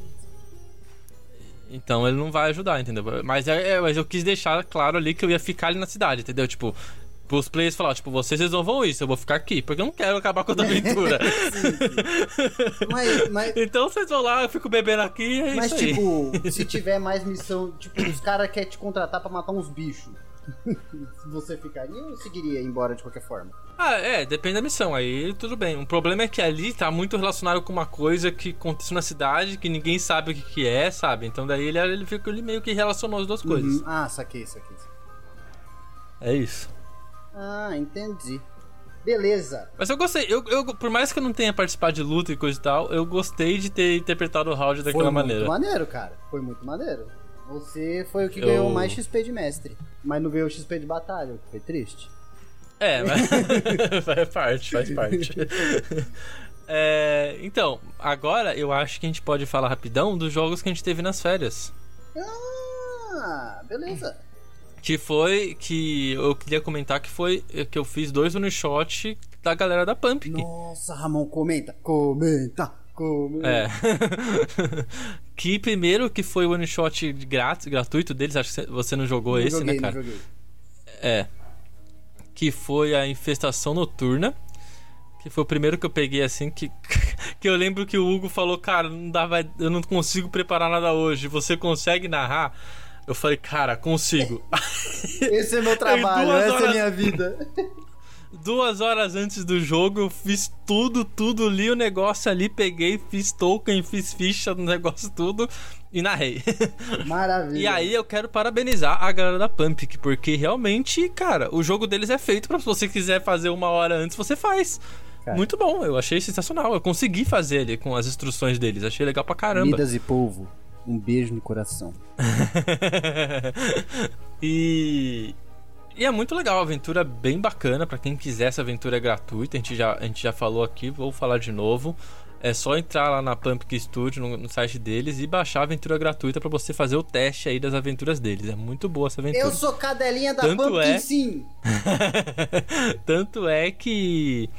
Então 1.70 2.08
ele 2.08 2.18
não 2.18 2.32
vai 2.32 2.50
ajudar, 2.50 2.80
entendeu? 2.80 3.04
Mas, 3.24 3.48
é, 3.48 3.72
é, 3.72 3.82
mas 3.82 3.96
eu 3.96 4.04
quis 4.04 4.24
deixar 4.24 4.64
claro 4.64 4.98
ali 4.98 5.14
que 5.14 5.24
eu 5.24 5.30
ia 5.30 5.40
ficar 5.40 5.68
ali 5.68 5.80
na 5.80 5.86
cidade, 5.86 6.22
entendeu? 6.22 6.48
Tipo, 6.48 6.76
pros 7.30 7.48
players 7.48 7.76
falar, 7.76 7.94
tipo, 7.94 8.10
vocês 8.10 8.42
resolvam 8.42 8.84
isso, 8.84 9.04
eu 9.04 9.08
vou 9.08 9.16
ficar 9.16 9.36
aqui, 9.36 9.62
porque 9.62 9.80
eu 9.80 9.86
não 9.86 9.94
quero 9.94 10.18
acabar 10.18 10.44
com 10.44 10.52
a 10.52 10.64
aventura. 10.64 11.20
Mas, 12.92 13.30
mas, 13.30 13.54
então 13.58 13.88
vocês 13.88 14.10
vão 14.10 14.22
lá, 14.22 14.42
eu 14.42 14.50
fico 14.50 14.68
bebendo 14.68 15.04
aqui 15.04 15.24
e 15.24 15.42
é 15.42 15.54
mas 15.54 15.72
tipo, 15.74 16.32
se 16.52 16.66
tiver 16.66 16.98
mais 16.98 17.24
missão, 17.24 17.72
tipo, 17.78 18.02
os 18.02 18.20
caras 18.20 18.50
querem 18.50 18.70
te 18.70 18.78
contratar 18.78 19.22
pra 19.22 19.30
matar 19.30 19.52
uns 19.52 19.70
bichos. 19.70 20.12
Você 21.28 21.58
ficaria 21.58 22.02
ou 22.04 22.16
seguiria 22.18 22.62
embora 22.62 22.96
de 22.96 23.02
qualquer 23.02 23.22
forma? 23.22 23.52
Ah, 23.78 23.94
é, 23.94 24.26
depende 24.26 24.56
da 24.56 24.62
missão, 24.62 24.94
aí 24.94 25.34
tudo 25.34 25.56
bem. 25.56 25.82
O 25.82 25.86
problema 25.86 26.24
é 26.24 26.28
que 26.28 26.42
ali 26.42 26.74
tá 26.74 26.92
muito 26.92 27.18
relacionado 27.18 27.62
com 27.62 27.72
uma 27.72 27.86
coisa 27.86 28.32
que 28.32 28.50
aconteceu 28.50 28.96
na 28.96 29.02
cidade, 29.02 29.58
que 29.58 29.70
ninguém 29.70 29.98
sabe 29.98 30.32
o 30.32 30.36
que, 30.36 30.42
que 30.42 30.68
é, 30.68 30.92
sabe? 30.92 31.26
Então 31.26 31.48
daí 31.48 31.68
ele, 31.68 31.80
ele, 31.80 32.06
fica, 32.06 32.30
ele 32.30 32.42
meio 32.42 32.62
que 32.62 32.74
relacionou 32.74 33.20
as 33.20 33.28
duas 33.28 33.42
coisas. 33.42 33.76
Uhum. 33.78 33.84
Ah, 33.86 34.10
saquei, 34.10 34.46
saquei. 34.46 34.76
É 36.22 36.34
isso. 36.34 36.70
Ah, 37.34 37.72
entendi. 37.76 38.42
Beleza. 39.04 39.70
Mas 39.78 39.90
eu 39.90 39.98
gostei, 39.98 40.26
eu, 40.30 40.44
eu, 40.48 40.66
por 40.76 40.90
mais 40.90 41.12
que 41.12 41.20
eu 41.20 41.24
não 41.24 41.32
tenha 41.32 41.54
participado 41.54 41.94
de 41.94 42.04
luta 42.04 42.34
e 42.34 42.38
coisa 42.38 42.60
e 42.60 42.62
tal, 42.62 42.92
eu 42.92 43.06
gostei 43.06 43.58
de 43.58 43.70
ter 43.70 43.98
interpretado 43.98 44.50
o 44.50 44.54
round 44.54 44.84
daquela 44.84 45.06
foi 45.06 45.14
maneira. 45.14 45.46
muito 45.46 45.62
maneiro, 45.62 45.88
cara. 45.88 46.18
Foi 46.30 46.42
muito 46.42 46.66
maneiro. 46.66 47.08
Você 47.50 48.06
foi 48.12 48.28
o 48.28 48.30
que 48.30 48.40
Eu- 48.40 48.48
ganhou 48.48 48.70
mais 48.70 48.92
XP 48.92 49.24
de 49.24 49.32
mestre. 49.32 49.76
Mas 50.04 50.22
não 50.22 50.30
ganhou 50.30 50.50
XP 50.50 50.80
de 50.80 50.86
batalha, 50.86 51.34
o 51.34 51.38
que 51.38 51.50
foi 51.52 51.60
triste. 51.60 52.10
É, 52.80 53.04
mas 53.04 53.22
faz 54.06 54.30
parte, 54.30 54.72
faz 54.72 54.92
parte. 54.92 55.32
É, 56.72 57.36
então, 57.42 57.80
agora 57.98 58.56
eu 58.56 58.72
acho 58.72 59.00
que 59.00 59.08
a 59.08 59.10
gente 59.10 59.24
pode 59.24 59.44
falar 59.48 59.70
rapidão 59.70 60.16
dos 60.16 60.32
jogos 60.32 60.62
que 60.62 60.70
a 60.70 60.72
gente 60.72 60.84
teve 60.84 61.02
nas 61.02 61.20
férias. 61.20 61.74
Ah, 63.12 63.64
beleza. 63.68 64.16
Que 64.80 64.96
foi 64.96 65.56
que 65.60 66.12
eu 66.14 66.36
queria 66.36 66.62
comentar 66.62 67.00
que 67.00 67.10
foi 67.10 67.42
que 67.72 67.78
eu 67.80 67.84
fiz 67.84 68.12
dois 68.12 68.36
one 68.36 68.52
shot 68.52 69.18
da 69.42 69.56
galera 69.56 69.84
da 69.84 69.96
Pump. 69.96 70.30
Nossa, 70.30 70.94
Ramon, 70.94 71.26
comenta. 71.26 71.76
Comenta. 71.82 72.72
Comenta. 72.94 73.48
É. 73.48 73.68
que 75.40 75.58
primeiro 75.58 76.10
que 76.10 76.22
foi 76.22 76.46
o 76.46 76.52
one 76.52 76.68
shot 76.68 77.14
grátis, 77.14 77.68
gratuito 77.68 78.14
deles, 78.14 78.36
acho 78.36 78.54
que 78.54 78.66
você 78.70 78.94
não 78.98 79.08
jogou 79.08 79.36
Não 79.40 79.48
esse, 79.48 79.52
joguei, 79.58 79.68
né, 79.68 79.74
não 79.76 79.82
cara? 79.82 79.94
joguei. 80.04 80.18
É. 81.02 81.26
Que 82.36 82.52
foi 82.52 82.94
a 82.94 83.08
infestação 83.08 83.74
noturna. 83.74 84.36
Que 85.24 85.30
foi 85.30 85.42
o 85.44 85.46
primeiro 85.46 85.78
que 85.78 85.86
eu 85.86 85.90
peguei 85.90 86.22
assim 86.22 86.50
que. 86.52 86.70
Que 87.40 87.48
eu 87.48 87.56
lembro 87.56 87.86
que 87.86 87.98
o 87.98 88.06
Hugo 88.06 88.28
falou, 88.28 88.58
cara, 88.58 88.90
não 88.90 89.10
dá, 89.10 89.26
vai- 89.26 89.50
eu 89.58 89.70
não 89.70 89.82
consigo 89.82 90.28
preparar 90.30 90.70
nada 90.70 90.92
hoje. 90.92 91.26
Você 91.30 91.56
consegue 91.56 92.10
narrar? 92.10 92.54
Eu 93.08 93.16
falei, 93.16 93.38
cara, 93.38 93.78
consigo. 93.78 94.44
Esse 95.22 95.56
é 95.58 95.62
meu 95.62 95.76
trabalho, 95.80 96.32
essa 96.34 96.48
é 96.48 96.52
horas- 96.52 96.72
minha 96.72 96.92
vida. 96.92 97.48
Duas 98.32 98.80
horas 98.80 99.16
antes 99.16 99.44
do 99.44 99.60
jogo, 99.60 100.02
eu 100.02 100.10
fiz 100.10 100.52
tudo, 100.66 101.04
tudo, 101.04 101.50
li 101.50 101.70
o 101.72 101.76
negócio 101.76 102.30
ali, 102.32 102.48
peguei, 102.48 103.00
fiz 103.10 103.32
token, 103.32 103.82
fiz 103.82 104.14
ficha 104.14 104.54
no 104.54 104.64
negócio 104.66 105.12
tudo 105.16 105.50
e 105.92 106.02
narrei. 106.04 106.44
Maravilha. 107.08 107.58
E 107.60 107.66
aí 107.68 107.92
eu 107.94 108.04
quero 108.04 108.30
parabenizar 108.30 109.04
a 109.04 109.12
galera 109.12 109.40
da 109.40 109.50
Pump, 109.50 109.86
que- 109.88 109.98
porque 109.98 110.36
realmente, 110.36 111.10
cara, 111.10 111.50
o 111.54 111.64
jogo 111.64 111.88
deles 111.88 112.12
é 112.12 112.20
feito 112.20 112.48
pra 112.48 112.60
se 112.60 112.66
você 112.66 112.88
quiser 112.88 113.24
fazer 113.24 113.50
uma 113.50 113.68
hora 113.70 113.96
antes, 113.96 114.16
você 114.16 114.36
faz. 114.36 114.80
Cara. 115.26 115.36
Muito 115.36 115.58
bom, 115.58 115.84
eu 115.84 115.98
achei 115.98 116.22
sensacional. 116.22 116.72
Eu 116.74 116.82
consegui 116.82 117.26
fazer 117.26 117.62
ali 117.62 117.78
com 117.78 117.96
as 117.96 118.06
instruções 118.06 118.60
deles, 118.60 118.84
achei 118.84 119.04
legal 119.06 119.24
pra 119.24 119.34
caramba. 119.36 119.66
Midas 119.66 119.94
e 119.96 120.00
polvo, 120.00 120.48
um 120.88 121.00
beijo 121.00 121.34
no 121.34 121.42
coração. 121.42 121.94
e. 124.42 125.34
E 126.00 126.06
é 126.06 126.12
muito 126.12 126.34
legal, 126.34 126.60
a 126.60 126.62
aventura 126.62 127.02
é 127.02 127.04
bem 127.04 127.38
bacana 127.42 127.86
pra 127.86 127.98
quem 127.98 128.16
quiser. 128.16 128.46
Essa 128.48 128.62
aventura 128.62 128.96
é 128.96 129.00
gratuita, 129.02 129.58
a 129.58 129.60
gente 129.60 129.76
já, 129.76 129.98
a 130.00 130.04
gente 130.04 130.24
já 130.24 130.32
falou 130.32 130.64
aqui, 130.64 130.90
vou 130.90 131.12
falar 131.12 131.40
de 131.40 131.52
novo. 131.52 131.94
É 132.42 132.54
só 132.54 132.78
entrar 132.78 133.10
lá 133.10 133.22
na 133.22 133.36
Pumpkin 133.36 133.78
Studio, 133.78 134.22
no, 134.26 134.38
no 134.38 134.48
site 134.48 134.80
deles, 134.80 135.20
e 135.20 135.28
baixar 135.28 135.60
a 135.60 135.64
aventura 135.64 135.98
gratuita 135.98 136.40
pra 136.40 136.50
você 136.50 136.72
fazer 136.72 136.96
o 136.96 137.04
teste 137.04 137.50
aí 137.50 137.60
das 137.60 137.74
aventuras 137.74 138.18
deles. 138.18 138.48
É 138.50 138.56
muito 138.56 138.88
boa 138.88 139.08
essa 139.08 139.20
aventura. 139.20 139.44
Eu 139.44 139.52
sou 139.52 139.74
cadelinha 139.74 140.34
da 140.34 140.42
Tanto 140.44 140.64
Pumpkin 140.64 140.80
é- 140.80 141.00
sim. 141.00 141.46
Tanto 143.06 143.50
é 143.50 143.70
que 143.70 144.50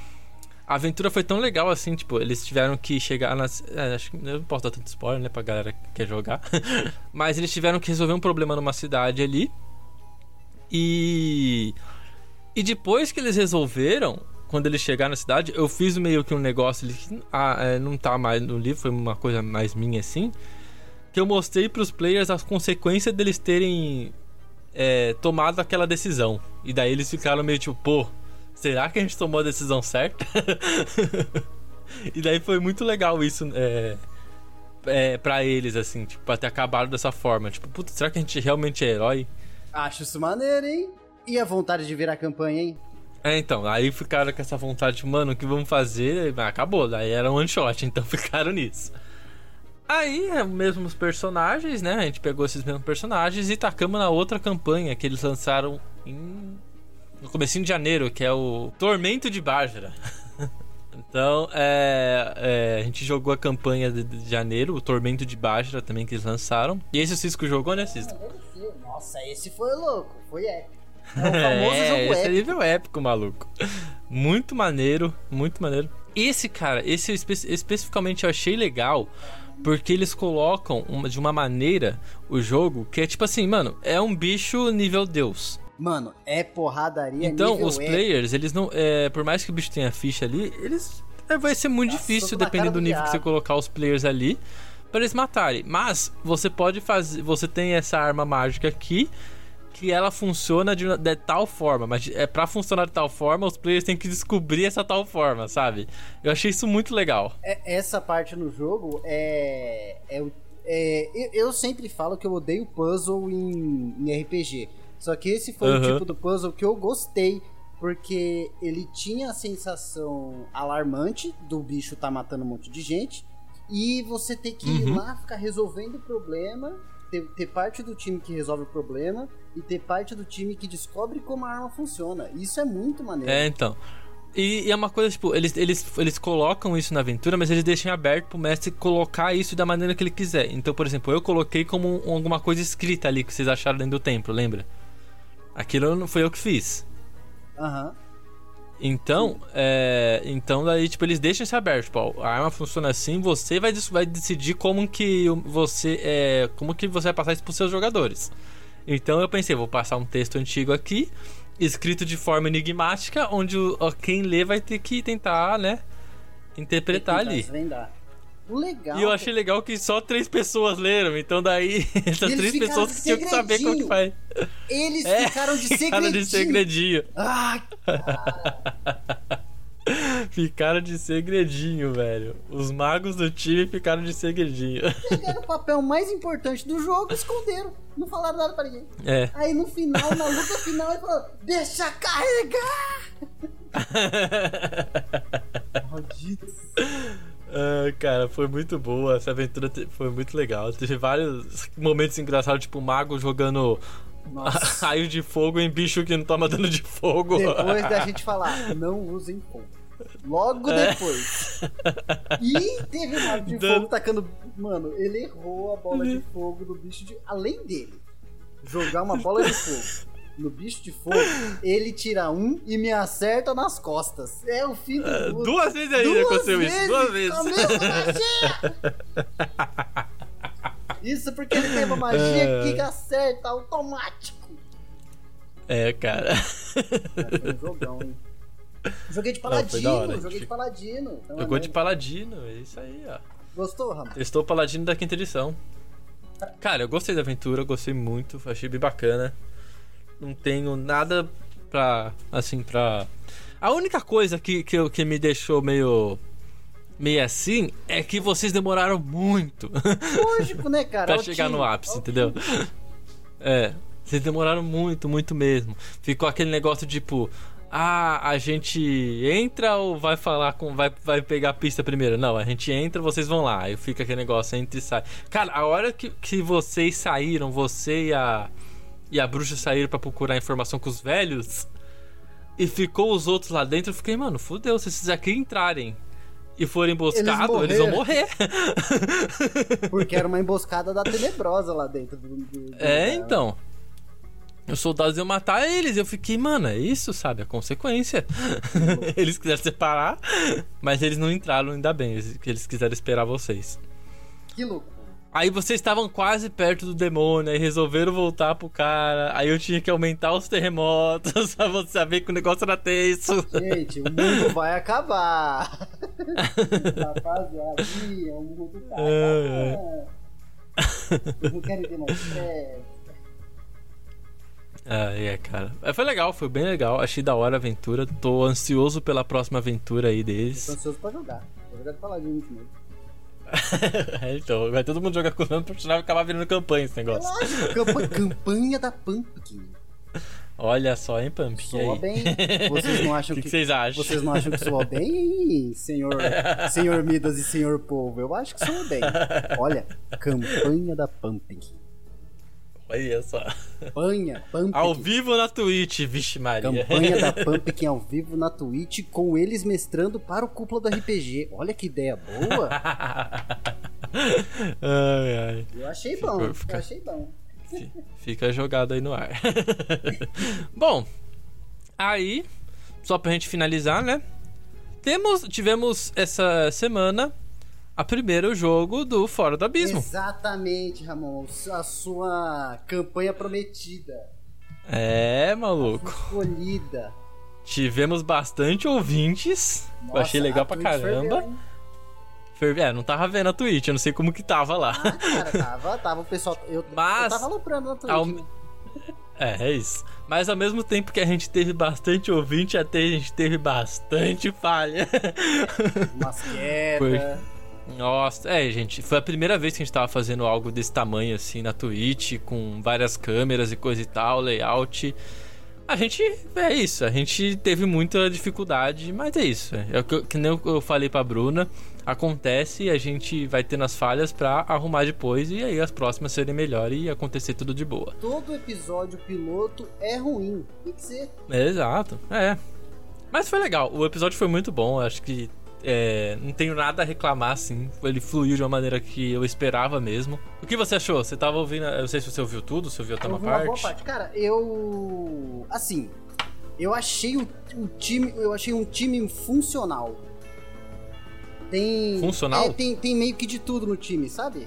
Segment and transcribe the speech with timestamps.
[0.66, 3.64] A aventura foi tão legal assim, tipo, eles tiveram que chegar nas.
[3.74, 6.42] É, acho que não posso dar tanto spoiler, né, pra galera que quer jogar.
[7.14, 9.50] Mas eles tiveram que resolver um problema numa cidade ali.
[10.70, 11.74] E.
[12.54, 16.38] E depois que eles resolveram, quando eles chegaram na cidade, eu fiz meio que um
[16.38, 20.00] negócio ali que ah, é, não tá mais no livro, foi uma coisa mais minha
[20.00, 20.33] assim.
[21.12, 24.12] Que eu mostrei pros players as consequências deles terem
[24.74, 26.40] é, tomado aquela decisão.
[26.64, 28.06] E daí eles ficaram meio tipo, pô,
[28.54, 30.26] será que a gente tomou a decisão certa?
[32.14, 33.96] e daí foi muito legal isso é,
[34.87, 37.50] é, pra eles, assim, tipo, ter acabado dessa forma.
[37.50, 39.26] Tipo, puta, será que a gente realmente é herói?
[39.72, 40.90] Acho isso maneiro, hein?
[41.26, 42.78] E a vontade de virar campanha, hein?
[43.22, 46.35] É, então, aí ficaram com essa vontade, mano, o que vamos fazer?
[46.40, 48.92] Acabou, daí era um one shot, então ficaram nisso.
[49.87, 51.94] Aí, é, mesmos personagens, né?
[51.94, 56.56] A gente pegou esses mesmos personagens e tacamos na outra campanha que eles lançaram em...
[57.20, 59.92] no comecinho de janeiro, que é o Tormento de Bájara.
[60.96, 66.06] então, é, é, a gente jogou a campanha de, janeiro, o Tormento de Bájara também
[66.06, 66.80] que eles lançaram.
[66.92, 68.16] E esse o Cisco jogou, né, Cisco?
[68.80, 70.80] Nossa, esse foi louco, foi épico.
[71.16, 72.26] É o famoso é, jogo esse épico.
[72.26, 73.48] é nível épico, maluco.
[74.09, 75.88] Muito maneiro, muito maneiro.
[76.14, 79.09] Esse, cara, esse espe especificamente eu achei legal
[79.62, 84.00] porque eles colocam uma, de uma maneira o jogo que é tipo assim, mano, é
[84.00, 85.61] um bicho nível Deus.
[85.78, 88.68] Mano, é porradaria Então, os players, eles não.
[88.72, 91.02] É, por mais que o bicho tenha ficha ali, eles.
[91.26, 94.38] É, vai ser muito Nossa, difícil, dependendo do nível que você colocar os players ali,
[94.90, 95.62] para eles matarem.
[95.66, 97.22] Mas você pode fazer.
[97.22, 99.09] Você tem essa arma mágica aqui
[99.72, 103.57] que ela funciona de, de, tal forma, mas é para funcionar de tal forma, os
[103.57, 105.88] players têm que descobrir essa tal forma, sabe?
[106.22, 107.33] Eu achei isso muito legal.
[107.42, 110.26] É, essa parte no jogo é, é,
[110.66, 114.68] é, eu sempre falo que eu odeio puzzle em, em RPG.
[114.98, 115.79] Só que esse foi uhum.
[115.79, 117.40] o tipo do puzzle que eu gostei,
[117.79, 123.24] porque ele tinha a sensação alarmante do bicho tá matando um monte de gente
[123.70, 124.96] e você ter que ir uhum.
[124.96, 126.78] lá ficar resolvendo o problema
[127.11, 130.68] ter, ter, parte do time que resolve o problema e ter parte do time que
[130.68, 132.30] descobre como a arma funciona.
[132.35, 133.30] Isso é muito maneiro.
[133.30, 133.76] É, então.
[134.35, 137.64] E, e, é uma coisa, tipo, eles, eles, eles colocam isso na aventura, mas eles
[137.64, 140.52] deixam aberto pro mestre colocar isso da maneira que ele quiser.
[140.52, 143.98] Então, por exemplo, eu coloquei como um, alguma coisa escrita ali que vocês acharam dentro
[143.98, 144.64] do templo, lembra?
[145.52, 146.87] Aquilo não foi eu que fiz.
[147.59, 147.87] Aham.
[147.87, 148.09] Uhum.
[148.80, 151.84] Então, é, então daí, tipo, eles deixam isso aberto.
[151.84, 156.88] Tipo, a arma funciona assim, você vai, vai decidir como que você é, como que
[156.88, 158.32] você vai passar isso pros seus jogadores.
[158.86, 161.10] Então eu pensei, vou passar um texto antigo aqui,
[161.58, 165.80] escrito de forma enigmática, onde o, quem lê vai ter que tentar, né,
[166.56, 167.42] interpretar ali.
[167.42, 167.92] Desvendar.
[168.50, 168.98] Legal.
[168.98, 173.18] E eu achei legal que só três pessoas leram, então daí essas três pessoas tinham
[173.18, 174.12] que saber como que faz.
[174.68, 175.90] Eles é, ficaram de segredinho.
[175.90, 177.04] Ficaram de segredinho.
[177.16, 177.62] Ah,
[180.30, 182.36] ficaram de segredinho, velho.
[182.48, 184.82] Os magos do time ficaram de segredinho.
[185.08, 187.72] Pegaram o papel mais importante do jogo e esconderam.
[187.96, 188.86] Não falaram nada pra ninguém.
[189.04, 189.30] É.
[189.34, 193.10] Aí no final, na luta final, ele falou: Deixa carregar!
[195.90, 196.46] Maldito.
[197.50, 199.16] Uh, cara, foi muito boa.
[199.16, 200.72] Essa aventura foi muito legal.
[200.72, 203.78] Teve vários momentos engraçados, tipo o mago jogando
[204.80, 207.38] raio de fogo em bicho que não toma dano de fogo.
[207.38, 209.66] Depois da gente falar, não usem fogo.
[210.24, 210.90] Logo é.
[210.90, 211.60] depois.
[212.40, 213.74] E teve um mago de Dan...
[213.74, 214.28] fogo tacando.
[214.56, 217.16] Mano, ele errou a bola de fogo do bicho de...
[217.26, 218.00] além dele.
[218.64, 221.16] Jogar uma bola de fogo no bicho de fogo,
[221.62, 224.46] ele tira um e me acerta nas costas.
[224.46, 225.44] É o fim do uh, mundo.
[225.44, 226.86] Duas vezes ainda aconteceu isso.
[226.86, 227.38] Duas vezes.
[231.02, 232.74] isso porque ele tem uma magia uh...
[232.74, 234.50] que acerta automático.
[235.68, 236.32] É, cara.
[236.32, 238.16] É, um jogão, hein?
[239.10, 241.20] Joguei de paladino, hora, joguei de paladino.
[241.22, 243.18] Então Jogou é de paladino, é isso aí, ó.
[243.54, 244.10] Gostou, Ramon?
[244.12, 245.54] Testou o paladino da quinta edição.
[246.60, 249.34] Cara, eu gostei da aventura, gostei muito, achei bem bacana
[250.20, 251.28] não tenho nada
[251.70, 252.12] pra.
[252.30, 253.06] Assim, pra.
[253.61, 256.18] A única coisa que, que, que me deixou meio.
[256.98, 259.70] meio assim é que vocês demoraram muito.
[260.38, 261.14] Lógico, né, cara?
[261.14, 262.33] pra chegar no ápice, entendeu?
[263.40, 263.72] É.
[264.04, 265.76] Vocês demoraram muito, muito mesmo.
[266.02, 267.30] Ficou aquele negócio tipo.
[267.72, 268.80] Ah, a gente
[269.24, 270.74] entra ou vai falar com.
[270.74, 272.18] Vai, vai pegar a pista primeiro?
[272.18, 273.62] Não, a gente entra, vocês vão lá.
[273.62, 275.04] Aí fica aquele negócio, entra e sai.
[275.30, 278.50] Cara, a hora que, que vocês saíram, você e a
[279.10, 281.66] e a bruxa saíram para procurar informação com os velhos
[282.58, 285.96] e ficou os outros lá dentro, eu fiquei, mano, fudeu, se esses aqui entrarem
[286.58, 288.28] e forem emboscados, eles, eles, vão morrer.
[289.88, 292.36] Porque era uma emboscada da tenebrosa lá dentro do.
[292.36, 293.56] do é, então.
[294.68, 295.96] os soldados iam matar eles.
[295.96, 297.40] Eu fiquei, mano, é isso, sabe?
[297.40, 298.26] A consequência.
[299.16, 300.18] eles quiseram separar,
[300.82, 302.12] mas eles não entraram ainda bem.
[302.12, 303.80] Eles, eles quiseram esperar vocês.
[304.54, 304.99] Que louco.
[305.32, 309.30] Aí vocês estavam quase perto do demônio, aí resolveram voltar pro cara.
[309.36, 313.46] Aí eu tinha que aumentar os terremotos pra você saber que o negócio era tenso.
[313.52, 315.70] Gente, o mundo vai acabar.
[316.98, 317.82] Rapaziada,
[318.32, 320.20] o mundo tá acabando.
[321.40, 322.90] Eu não quero ter mais stress.
[324.86, 325.72] Ah, é, cara.
[325.80, 327.00] Mas Foi legal, foi bem legal.
[327.00, 328.04] Achei da hora a aventura.
[328.04, 330.66] Tô ansioso pela próxima aventura aí deles.
[330.66, 331.46] Tô ansioso pra jogar.
[331.68, 332.79] Vou jogar de paladino mesmo.
[334.22, 336.96] É, então, vai todo mundo jogar com o nome pro final acabar virando campanha esse
[336.96, 337.30] negócio.
[337.74, 339.68] Campanha, campanha da Pumpkin.
[340.62, 341.58] Olha só, hein, Pump?
[341.62, 342.22] Soa bem.
[342.68, 344.04] Vocês não acham que, que, que vocês acham?
[344.04, 346.14] Vocês não acham que soa bem, senhor,
[346.70, 348.20] senhor Midas e senhor Povo?
[348.20, 349.00] Eu acho que soa bem.
[349.58, 349.86] Olha,
[350.18, 351.79] campanha da Pumpkin.
[352.90, 353.40] Olha só.
[353.79, 354.70] Campanha, Pumpkin.
[354.76, 356.62] Ao vivo na Twitch, vixe Maria.
[356.85, 361.48] Campanha da Pumpkin ao vivo na Twitch com eles mestrando para o cúpula do RPG.
[361.53, 362.68] Olha que ideia boa.
[364.83, 365.66] ai, ai.
[365.74, 366.55] Eu achei Ficou- bom.
[366.55, 367.33] fica- Eu achei bom.
[367.68, 369.31] Fi- Fica jogado aí no ar.
[370.76, 371.07] Bom,
[371.96, 372.44] aí,
[373.03, 374.20] só pra gente finalizar, né?
[375.00, 377.33] Temos, tivemos essa semana
[378.00, 379.98] a primeiro jogo do Fora do Abismo.
[379.98, 381.44] Exatamente, Ramon.
[381.72, 384.14] A sua campanha prometida.
[384.88, 386.08] É, maluco.
[386.08, 387.12] Escolhida.
[387.64, 389.86] Tivemos bastante ouvintes.
[390.02, 391.44] eu Nossa, achei legal pra caramba.
[392.54, 394.92] ferveu, É, não tava vendo a Twitch, eu não sei como que tava lá.
[395.04, 396.58] Ah, cara, tava, tava o pessoal.
[396.68, 398.12] Eu, Mas- eu tava aloprando na Twitch.
[398.12, 398.42] Ao- né?
[399.38, 400.04] É, é isso.
[400.28, 404.50] Mas ao mesmo tempo que a gente teve bastante ouvinte, até a gente teve bastante
[404.52, 405.08] falha.
[406.14, 406.98] Umas quedas.
[406.98, 407.49] Foi.
[407.96, 411.35] Nossa, é, gente, foi a primeira vez que a gente tava fazendo algo desse tamanho
[411.35, 415.14] assim na Twitch, com várias câmeras e coisa e tal, layout.
[415.87, 416.22] A gente,
[416.55, 419.74] é isso, a gente teve muita dificuldade, mas é isso.
[419.92, 421.68] É o que, eu- que nem eu falei pra Bruna,
[422.07, 426.31] acontece e a gente vai tendo as falhas pra arrumar depois e aí as próximas
[426.33, 428.14] serem melhor e acontecer tudo de boa.
[428.20, 430.64] Todo episódio piloto é ruim.
[430.85, 431.29] Tem que ser.
[431.50, 432.57] É, exato, é.
[433.33, 435.48] Mas foi legal, o episódio foi muito bom, acho que
[435.82, 437.90] é, não tenho nada a reclamar, assim.
[438.02, 440.38] Ele fluiu de uma maneira que eu esperava mesmo.
[440.62, 441.22] O que você achou?
[441.24, 441.84] Você tava ouvindo.
[441.86, 443.82] Eu não sei se você ouviu tudo, se ouviu até uma vi uma boa parte.
[443.82, 444.02] parte.
[444.02, 445.66] Cara, eu.
[445.70, 446.10] Assim.
[446.78, 448.32] Eu achei o, o time.
[448.36, 450.16] Eu achei um time funcional.
[451.70, 452.18] Tem.
[452.20, 452.64] Funcional?
[452.64, 454.66] É, tem, tem meio que de tudo no time, sabe?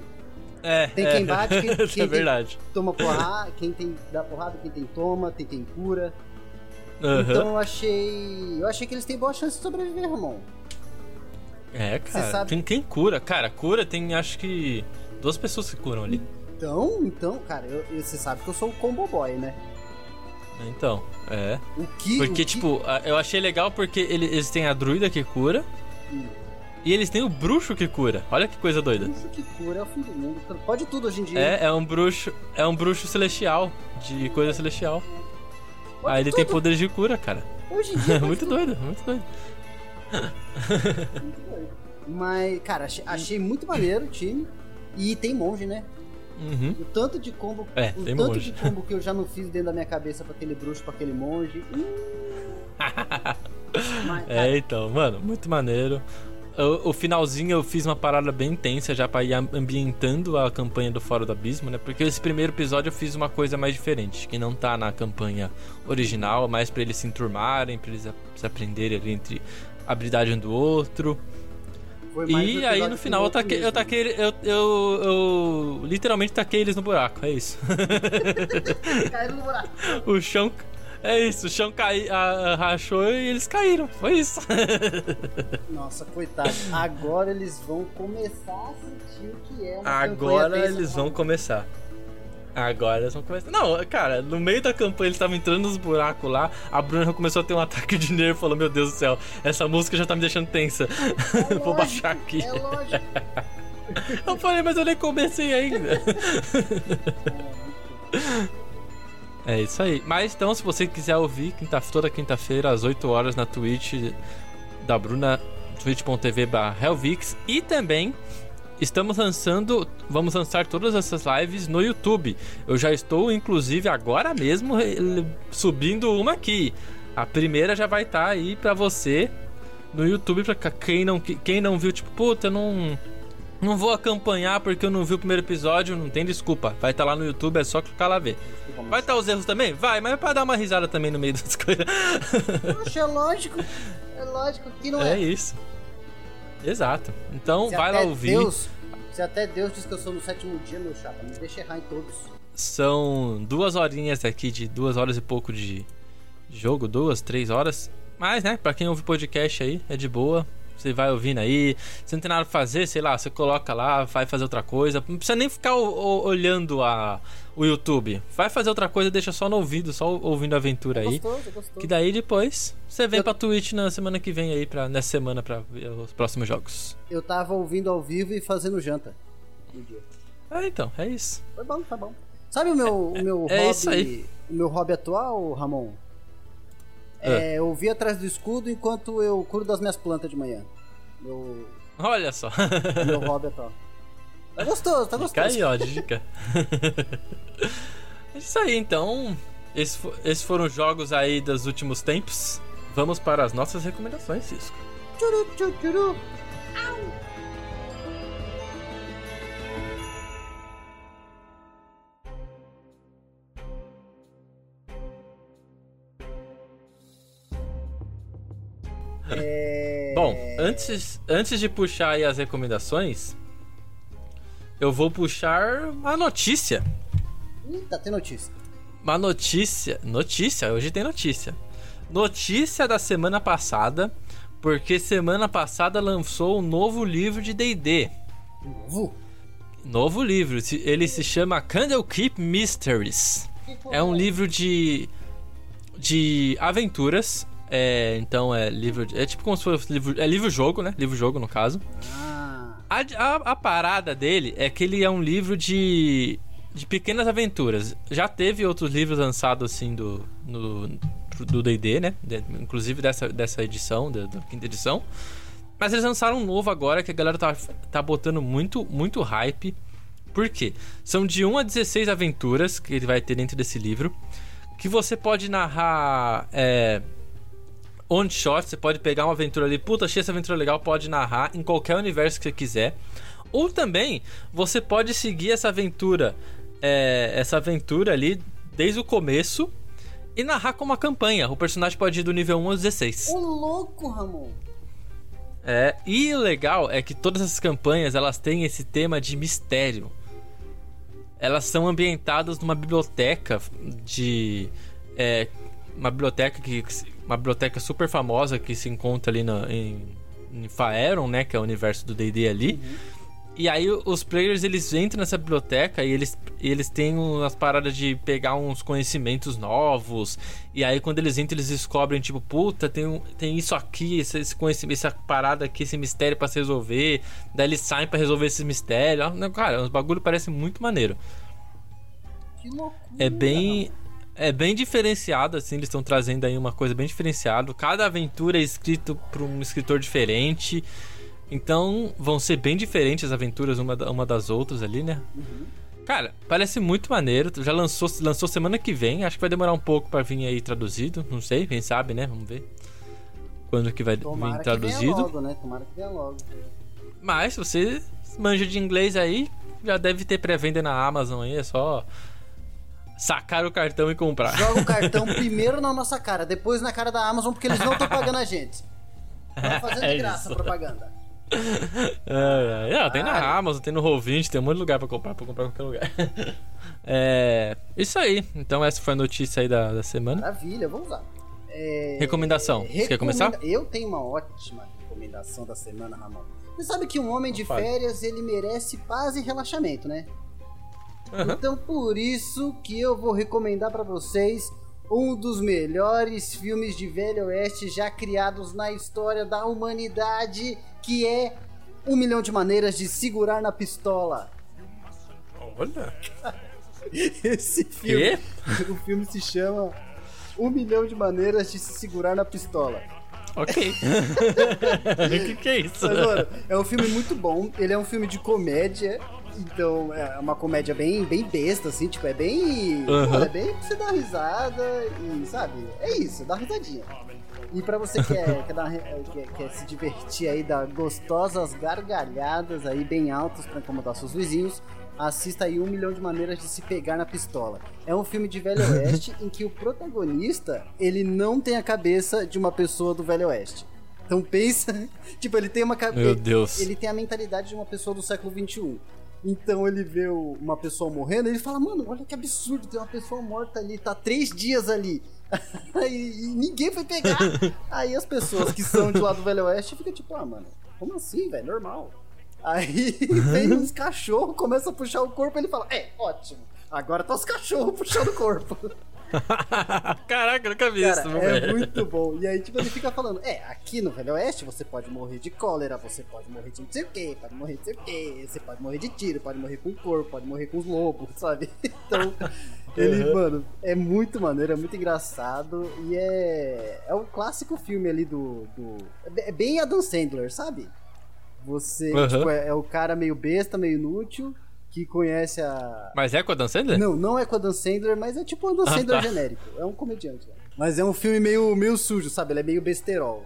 [0.61, 1.11] É, Tem é.
[1.17, 2.57] quem bate, quem- Isso quem é tem- verdade.
[2.73, 6.13] Toma porrada, quem tem dá porrada, quem tem toma, quem tem cura.
[7.03, 7.21] Aham.
[7.31, 8.57] Então eu achei.
[8.61, 10.37] Eu achei que eles têm boa chance de sobreviver, Ramon.
[11.73, 12.31] É, Você cara.
[12.31, 13.19] sabe- Quem, quem cura?
[13.19, 14.83] Cara, cura tem acho que
[15.21, 16.21] duas pessoas que curam ali.
[16.55, 19.53] Então, então, cara, eu- você sabe que eu sou o combo boy, né?
[20.69, 21.59] Então, é.
[21.77, 22.17] O que.
[22.17, 25.23] Porque, o que- tipo, a- eu achei legal porque ele- eles têm a druida que
[25.23, 25.65] cura.
[26.11, 26.25] Hum.
[26.85, 28.23] E eles têm o bruxo que cura.
[28.29, 29.05] Olha que coisa doida.
[29.05, 30.39] Isso que cura é o fim do mundo.
[30.65, 31.39] Pode tudo hoje em dia.
[31.39, 32.31] É, é um bruxo.
[32.55, 33.71] É um bruxo celestial.
[34.05, 35.01] De coisa celestial.
[36.01, 36.53] Pode Aí ele tem tudo.
[36.53, 37.41] poderes de cura, cara.
[37.71, 38.15] Hoje em dia.
[38.17, 38.49] É muito tudo.
[38.55, 39.23] doido, muito doido.
[42.07, 44.47] Mas, cara, achei, achei muito maneiro o time.
[44.97, 45.83] E tem monge, né?
[46.39, 46.75] Uhum.
[46.79, 47.67] O tanto de combo.
[47.75, 48.51] É, o tanto monge.
[48.51, 50.93] de combo que eu já não fiz dentro da minha cabeça pra aquele bruxo, pra
[50.93, 51.63] aquele monge.
[54.05, 56.01] Mas, É, então, mano, muito maneiro.
[56.55, 60.51] O, o finalzinho eu fiz uma parada bem intensa já pra ir am- ambientando a
[60.51, 61.79] campanha do Fora do Abismo, né?
[61.79, 65.49] Porque esse primeiro episódio eu fiz uma coisa mais diferente, que não tá na campanha
[65.87, 69.41] original, mais pra eles se enturmarem, pra eles se aprenderem ali entre
[69.87, 71.17] habilidade um do outro.
[72.13, 76.61] foi mais E aí no final eu taquei, eu taquei eu, eu, eu literalmente taquei
[76.61, 77.57] eles no buraco, é isso.
[79.11, 79.69] Caíram no buraco.
[80.11, 80.51] o chão.
[81.05, 83.89] É isso, o chão cai, a- a- rachou e eles caíram.
[83.89, 84.39] Foi isso.
[85.69, 86.49] Nossa, coitado.
[86.71, 91.65] Agora eles vão começar a sentir o que é uma Agora eles vão começar.
[92.55, 93.49] Agora eles vão começar.
[93.49, 96.51] Não, cara, no meio da campanha eles estavam entrando nos buracos lá.
[96.71, 98.39] A Bruna começou a ter um ataque de nervo.
[98.39, 100.87] Falou: Meu Deus do céu, essa música já tá me deixando tensa.
[101.33, 102.43] É Vou lógico, baixar aqui.
[102.43, 103.05] É lógico.
[104.25, 106.01] Eu falei: Mas eu nem comecei ainda.
[109.45, 110.01] É isso aí.
[110.05, 114.13] Mas então, se você quiser ouvir, quinta, toda quinta-feira, às 8 horas, na Twitch
[114.87, 115.39] da Bruna,
[115.81, 116.47] twitch.tv
[116.81, 117.35] Helvix.
[117.47, 118.13] E também
[118.79, 122.35] estamos lançando, vamos lançar todas essas lives no YouTube.
[122.67, 126.73] Eu já estou, inclusive, agora mesmo eh, subindo uma aqui.
[127.15, 129.29] A primeira já vai estar aí pra você
[129.93, 132.97] no YouTube, pra quem não, quem não viu, tipo, puta, eu não.
[133.61, 136.75] Não vou acompanhar porque eu não vi o primeiro episódio, não tem desculpa.
[136.81, 138.37] Vai estar lá no YouTube, é só clicar lá ver.
[138.89, 139.71] Vai estar os erros também?
[139.71, 141.85] Vai, mas é pra dar uma risada também no meio das coisas.
[142.75, 143.63] Poxa, é lógico.
[144.17, 145.13] É lógico que não é.
[145.13, 145.55] É isso.
[146.63, 147.13] Exato.
[147.33, 148.31] Então Se vai lá ouvir.
[148.31, 148.69] Deus,
[149.11, 151.77] se até Deus diz que eu sou no sétimo dia, meu chapa, me deixa errar
[151.77, 152.13] em todos.
[152.55, 155.85] São duas horinhas aqui de duas horas e pouco de
[156.49, 157.89] jogo, duas, três horas.
[158.17, 160.45] Mas, né, pra quem ouve podcast aí, é de boa.
[160.83, 161.77] Você vai ouvindo aí.
[162.05, 165.01] Você não tem nada pra fazer, sei lá, você coloca lá, vai fazer outra coisa.
[165.07, 167.21] Não precisa nem ficar o- o- olhando a,
[167.55, 168.21] o YouTube.
[168.35, 171.19] Vai fazer outra coisa, deixa só no ouvido, só ouvindo a aventura aí.
[171.19, 171.79] Gostoso, gostoso.
[171.79, 175.07] Que daí depois você vem Eu- pra Twitch na semana que vem aí, pra, nessa
[175.07, 176.97] semana, pra ver os próximos jogos.
[177.09, 179.15] Eu tava ouvindo ao vivo e fazendo janta.
[180.51, 181.41] Ah, então, é isso.
[181.55, 182.13] Foi bom, tá bom.
[182.49, 183.71] Sabe o meu, o meu é hobby?
[183.71, 184.25] isso aí.
[184.49, 185.91] O meu hobby atual, Ramon?
[187.23, 190.63] É, ouvir atrás do escudo enquanto eu cuido das minhas plantas de manhã.
[191.21, 191.65] Meu,
[191.97, 192.49] Olha só.
[193.05, 193.71] meu hobby atual.
[194.55, 195.47] Tá gostoso, tá Fica gostoso.
[195.47, 196.21] aí, ó, dica.
[198.35, 199.35] é isso aí, então.
[199.75, 202.61] Esses, fo- esses foram os jogos aí dos últimos tempos.
[202.95, 204.77] Vamos para as nossas recomendações, Cisco.
[205.17, 206.15] Tchuru, tchuru, tchuru.
[219.41, 220.13] É...
[220.15, 223.35] Bom, antes, antes de puxar aí as recomendações,
[224.79, 226.83] eu vou puxar uma notícia.
[227.69, 228.53] Eita, tem notícia.
[229.01, 229.99] Uma notícia.
[230.03, 230.71] Notícia?
[230.71, 231.55] Hoje tem notícia.
[232.09, 234.13] Notícia da semana passada,
[234.61, 238.09] porque semana passada lançou um novo livro de DD.
[238.63, 239.13] Novo?
[239.83, 243.49] Novo livro, ele se chama Candlekeep Mysteries.
[243.91, 245.09] É um livro de
[245.97, 247.47] de aventuras.
[247.75, 250.93] É, então é livro de- é tipo como se fosse livro é livro jogo, né?
[250.95, 251.81] Livro jogo no caso.
[252.21, 256.39] Ah, A, a, a parada dele é que ele é um livro de
[256.75, 257.95] de pequenas aventuras.
[258.11, 260.87] Já teve outros livros lançados assim do no,
[261.47, 262.13] do D&D, né?
[262.21, 265.01] De- inclusive dessa, dessa edição, da, da quinta edição.
[265.79, 267.55] Mas eles lançaram um novo agora que a galera tá,
[267.91, 269.75] tá botando muito, muito hype.
[270.31, 270.73] Por quê?
[271.03, 274.15] São de 1 a 16 aventuras que ele vai ter dentro desse livro.
[274.77, 277.01] Que você pode narrar é,
[278.13, 281.51] on shot, você pode pegar uma aventura ali, puta, achei essa aventura legal, pode narrar
[281.53, 282.95] em qualquer universo que você quiser.
[283.51, 284.21] Ou também
[284.51, 286.35] você pode seguir essa aventura,
[286.81, 288.41] é, essa aventura ali
[288.75, 289.71] desde o começo
[290.35, 291.49] e narrar como uma campanha.
[291.49, 293.29] O personagem pode ir do nível 1 ao 16.
[293.29, 294.49] ô louco, Ramon.
[295.65, 300.11] É, e o legal é que todas essas campanhas elas têm esse tema de mistério.
[301.39, 303.61] Elas são ambientadas numa biblioteca
[304.03, 304.69] de
[305.17, 305.47] é,
[305.97, 306.83] uma biblioteca que
[307.25, 309.99] uma biblioteca super famosa que se encontra ali na, em,
[310.51, 312.79] em Faeron, né, que é o universo do D&D ali.
[313.55, 318.15] E aí os players eles entram nessa biblioteca e eles, eles têm umas paradas de
[318.25, 320.39] pegar uns conhecimentos novos.
[320.73, 324.39] E aí quando eles entram, eles descobrem, tipo, puta, tem, um- tem isso aqui, esse,
[324.39, 327.21] esse conhecimento, essa parada aqui, esse mistério pra se resolver.
[327.53, 329.23] Daí eles saem pra resolver esse mistério.
[329.23, 331.15] Ah, Cara, os bagulho parece muito maneiro.
[332.59, 332.95] Que loucura.
[333.19, 333.91] É bem.
[334.35, 337.73] É bem diferenciado, assim, eles estão trazendo aí uma coisa bem diferenciada.
[337.73, 340.83] Cada aventura é escrito por um escritor diferente.
[341.51, 345.21] Então vão ser bem diferentes as aventuras uma, uma das outras ali, né?
[346.05, 347.51] Cara, parece muito maneiro.
[347.63, 349.23] Já lançou, lançou semana que vem.
[349.23, 351.23] Acho que vai demorar um pouco pra vir aí traduzido.
[351.29, 352.25] Não sei, quem sabe, né?
[352.25, 352.67] Vamos ver.
[353.69, 355.21] Quando que vai Tomara vir que venha traduzido.
[355.21, 355.55] logo, né?
[355.61, 356.37] Tomara que venha logo.
[357.21, 358.01] Mas se você
[358.37, 359.47] manja de inglês aí,
[359.83, 361.55] já deve ter pré-venda na Amazon aí.
[361.55, 362.05] É só
[363.25, 364.55] sacar o cartão e comprar.
[364.57, 367.93] Joga o cartão primeiro na nossa cara, depois na cara da Amazon, porque eles não
[367.93, 368.83] estão pagando a gente.
[369.55, 370.51] Estão fazendo de É graça isso.
[370.53, 371.13] a propaganda.
[372.25, 373.57] É, é, tem na.
[373.57, 375.83] Amazon, tem no Roll20, tem um monte de lugar pra comprar, pra comprar em qualquer
[375.83, 376.11] lugar.
[377.03, 378.43] é, isso aí.
[378.55, 380.41] Então essa foi a notícia aí da, da semana.
[380.41, 381.21] Maravilha, vamos lá.
[381.69, 382.81] É, Recomendação.
[382.81, 383.63] Você quer recomenda- começar?
[383.65, 386.41] Eu tenho uma ótima recomendação da semana, Ramon.
[386.75, 390.25] Você sabe que um homem de férias, ele merece paz e relaxamento, né?
[391.33, 391.53] Aham.
[391.53, 394.71] Então por isso que eu vou recomendar pra vocês
[395.11, 401.55] um dos melhores filmes de Velho Oeste já criados na história da humanidade, que é
[402.07, 404.49] Um Milhão de Maneiras de Segurar na Pistola.
[405.77, 406.13] Olha.
[407.11, 408.83] Esse filme, Quê?
[408.89, 409.91] o filme se chama
[410.57, 413.01] Um Milhão de Maneiras de se Segurar na Pistola.
[413.55, 413.93] Ok.
[415.25, 416.07] O que, que é isso?
[416.07, 417.71] Mas, mano, é um filme muito bom.
[417.77, 419.19] Ele é um filme de comédia.
[419.57, 423.05] Então, é uma comédia bem, bem besta, assim, tipo, é bem.
[423.07, 423.27] Uhum.
[423.29, 424.83] pô, é bem pra você dar risada
[425.21, 425.85] e, sabe?
[425.99, 427.03] É isso, dá risadinha.
[427.73, 428.99] E pra você que quer, quer, dar, uma-
[429.31, 434.81] quer, quer se divertir aí, dar gostosas gargalhadas aí bem altas pra incomodar seus vizinhos,
[435.17, 437.79] assista aí Um Milhão de Maneiras de Se Pegar na Pistola.
[438.05, 442.45] É um filme de Velho Oeste em que o protagonista, ele não tem a cabeça
[442.45, 443.85] de uma pessoa do Velho Oeste.
[444.25, 445.07] Então pensa,
[445.39, 446.35] tipo, ele tem uma Meu cabeça.
[446.35, 446.79] Deus.
[446.79, 448.99] Ele tem a mentalidade de uma pessoa do século XXI.
[449.45, 453.07] Então ele vê uma pessoa morrendo e ele fala, mano, olha que absurdo, tem uma
[453.07, 455.21] pessoa morta ali, tá três dias ali.
[456.09, 457.37] e, e ninguém foi pegar.
[457.91, 460.65] Aí as pessoas que são de lá do Velho Oeste ficam tipo, ah, mano,
[460.97, 461.65] como assim, velho?
[461.65, 462.11] Normal.
[462.63, 463.11] Aí
[463.51, 466.61] vem uns cachorros, começa a puxar o corpo ele fala, é, ótimo.
[466.89, 468.77] Agora tá os cachorros puxando o corpo.
[470.27, 471.73] Caraca, nunca vi Cara, isso, meu é velho.
[471.77, 472.37] muito bom.
[472.39, 475.49] E aí, tipo, ele fica falando: É, aqui no Velho Oeste você pode morrer de
[475.49, 477.97] cólera, você pode morrer de não sei o que, pode morrer de não sei o
[477.97, 480.85] que, você pode morrer de tiro, pode morrer com o corpo, pode morrer com os
[480.85, 481.69] lobos, sabe?
[481.83, 482.33] Então,
[482.95, 483.33] ele, Uhum.
[483.33, 487.01] mano, é muito maneiro, é muito engraçado e é.
[487.07, 488.67] É um clássico filme ali do.
[488.75, 488.97] do
[489.37, 490.87] é bem Adam Sandler, sabe?
[491.65, 492.27] Você, Uhum.
[492.27, 494.53] tipo, é, é o cara meio besta, meio inútil,
[494.93, 496.11] que conhece a.
[496.15, 496.99] Mas é com a Dan Sandler?
[496.99, 499.27] Não, não é com o Adam Sandler, mas é tipo o Adam Ah, Sandler tá.
[499.27, 499.61] genérico.
[499.77, 500.47] É um comediante.
[500.47, 500.53] né?
[500.77, 502.53] Mas é um filme meio, meio sujo, sabe?
[502.53, 503.43] Ele é meio besterol.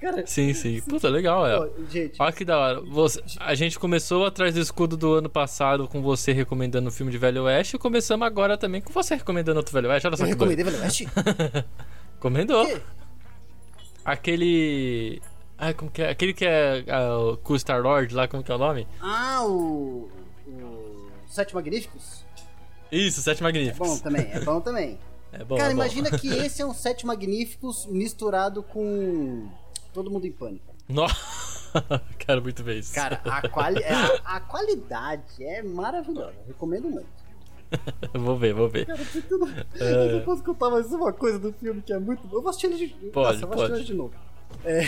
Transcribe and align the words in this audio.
Cara, 0.00 0.24
Sim, 0.26 0.52
sim. 0.54 0.80
Puta, 0.82 1.08
legal, 1.08 1.46
é. 1.46 1.70
gente, 1.90 2.20
Olha 2.20 2.30
que 2.32 2.44
da 2.44 2.58
hora. 2.58 2.80
Você- 2.82 3.20
a 3.40 3.54
gente 3.54 3.78
começou 3.78 4.26
atrás 4.26 4.52
do 4.54 4.60
escudo 4.60 4.96
do 4.96 5.14
ano 5.14 5.28
passado 5.28 5.88
com 5.88 6.00
você 6.02 6.32
recomendando 6.32 6.88
um 6.88 6.92
filme 6.92 7.10
de 7.10 7.16
Velho 7.18 7.44
Oeste 7.44 7.76
e 7.76 7.78
começamos 7.78 8.24
agora 8.26 8.56
também 8.58 8.80
com 8.82 8.92
você 8.92 9.14
recomendando 9.16 9.58
outro 9.58 9.72
Velho 9.72 9.88
Oeste. 9.88 10.06
Olha 10.06 10.16
só 10.16 10.22
eu 10.24 10.26
que 10.28 10.32
recomendei 10.34 10.64
Velho 10.64 10.78
Oeste? 10.82 11.08
Recomendou. 12.14 12.68
Aquele. 14.04 15.20
Ai, 15.58 15.74
como 15.74 15.90
que 15.90 16.02
é? 16.02 16.10
Aquele 16.10 16.32
que 16.34 16.44
é 16.44 16.84
ah, 16.88 17.18
o- 17.18 17.36
com 17.38 17.54
o 17.54 17.58
Star 17.58 17.80
Lord 17.82 18.14
lá, 18.14 18.28
como 18.28 18.42
que 18.44 18.52
é 18.52 18.54
o 18.54 18.58
nome? 18.58 18.86
Ah, 19.00 19.44
o. 19.46 20.08
O. 20.46 21.06
Sete 21.26 21.54
Magníficos? 21.54 22.24
Isso, 22.90 23.20
Sete 23.20 23.40
É 23.40 23.44
Magníficos. 23.44 23.88
bom 23.88 23.98
também, 23.98 24.30
é 24.32 24.40
bom 24.40 24.60
também. 24.60 24.98
É 25.32 25.44
bom. 25.44 25.56
Cara, 25.56 25.70
é 25.72 25.74
bom. 25.74 25.82
imagina 25.82 26.10
que 26.16 26.28
esse 26.32 26.62
é 26.62 26.66
um 26.66 26.72
Sete 26.72 27.04
Magníficos 27.04 27.84
misturado 27.86 28.62
com. 28.62 29.48
Todo 29.92 30.10
mundo 30.10 30.24
em 30.26 30.32
pânico. 30.32 30.72
Nossa, 30.88 31.74
quero 32.18 32.40
muito 32.40 32.62
ver 32.62 32.78
isso. 32.78 32.94
Cara, 32.94 33.20
a, 33.24 33.46
quali 33.48 33.82
a, 33.84 34.14
a 34.36 34.40
qualidade 34.40 35.44
é 35.44 35.62
maravilhosa. 35.62 36.32
Recomendo 36.46 36.88
muito. 36.88 37.08
vou 38.14 38.38
ver, 38.38 38.54
vou 38.54 38.68
ver. 38.68 38.86
Cara, 38.86 39.00
eu 39.14 39.22
tô- 39.22 39.48
eu 39.84 40.12
não 40.18 40.24
posso 40.24 40.42
contar 40.44 40.70
mais 40.70 40.86
uma 40.92 41.12
coisa 41.12 41.38
do 41.40 41.52
filme 41.52 41.82
que 41.82 41.92
é 41.92 41.98
muito 41.98 42.26
bom. 42.28 42.36
Eu 42.36 42.42
vou 42.42 42.50
assistir 42.50 42.68
ele 42.68 42.76
de 42.86 42.94
Pode, 43.10 43.40
Nossa, 43.40 43.46
pode. 43.48 43.84
de 43.84 43.92
novo. 43.94 44.14
É. 44.64 44.82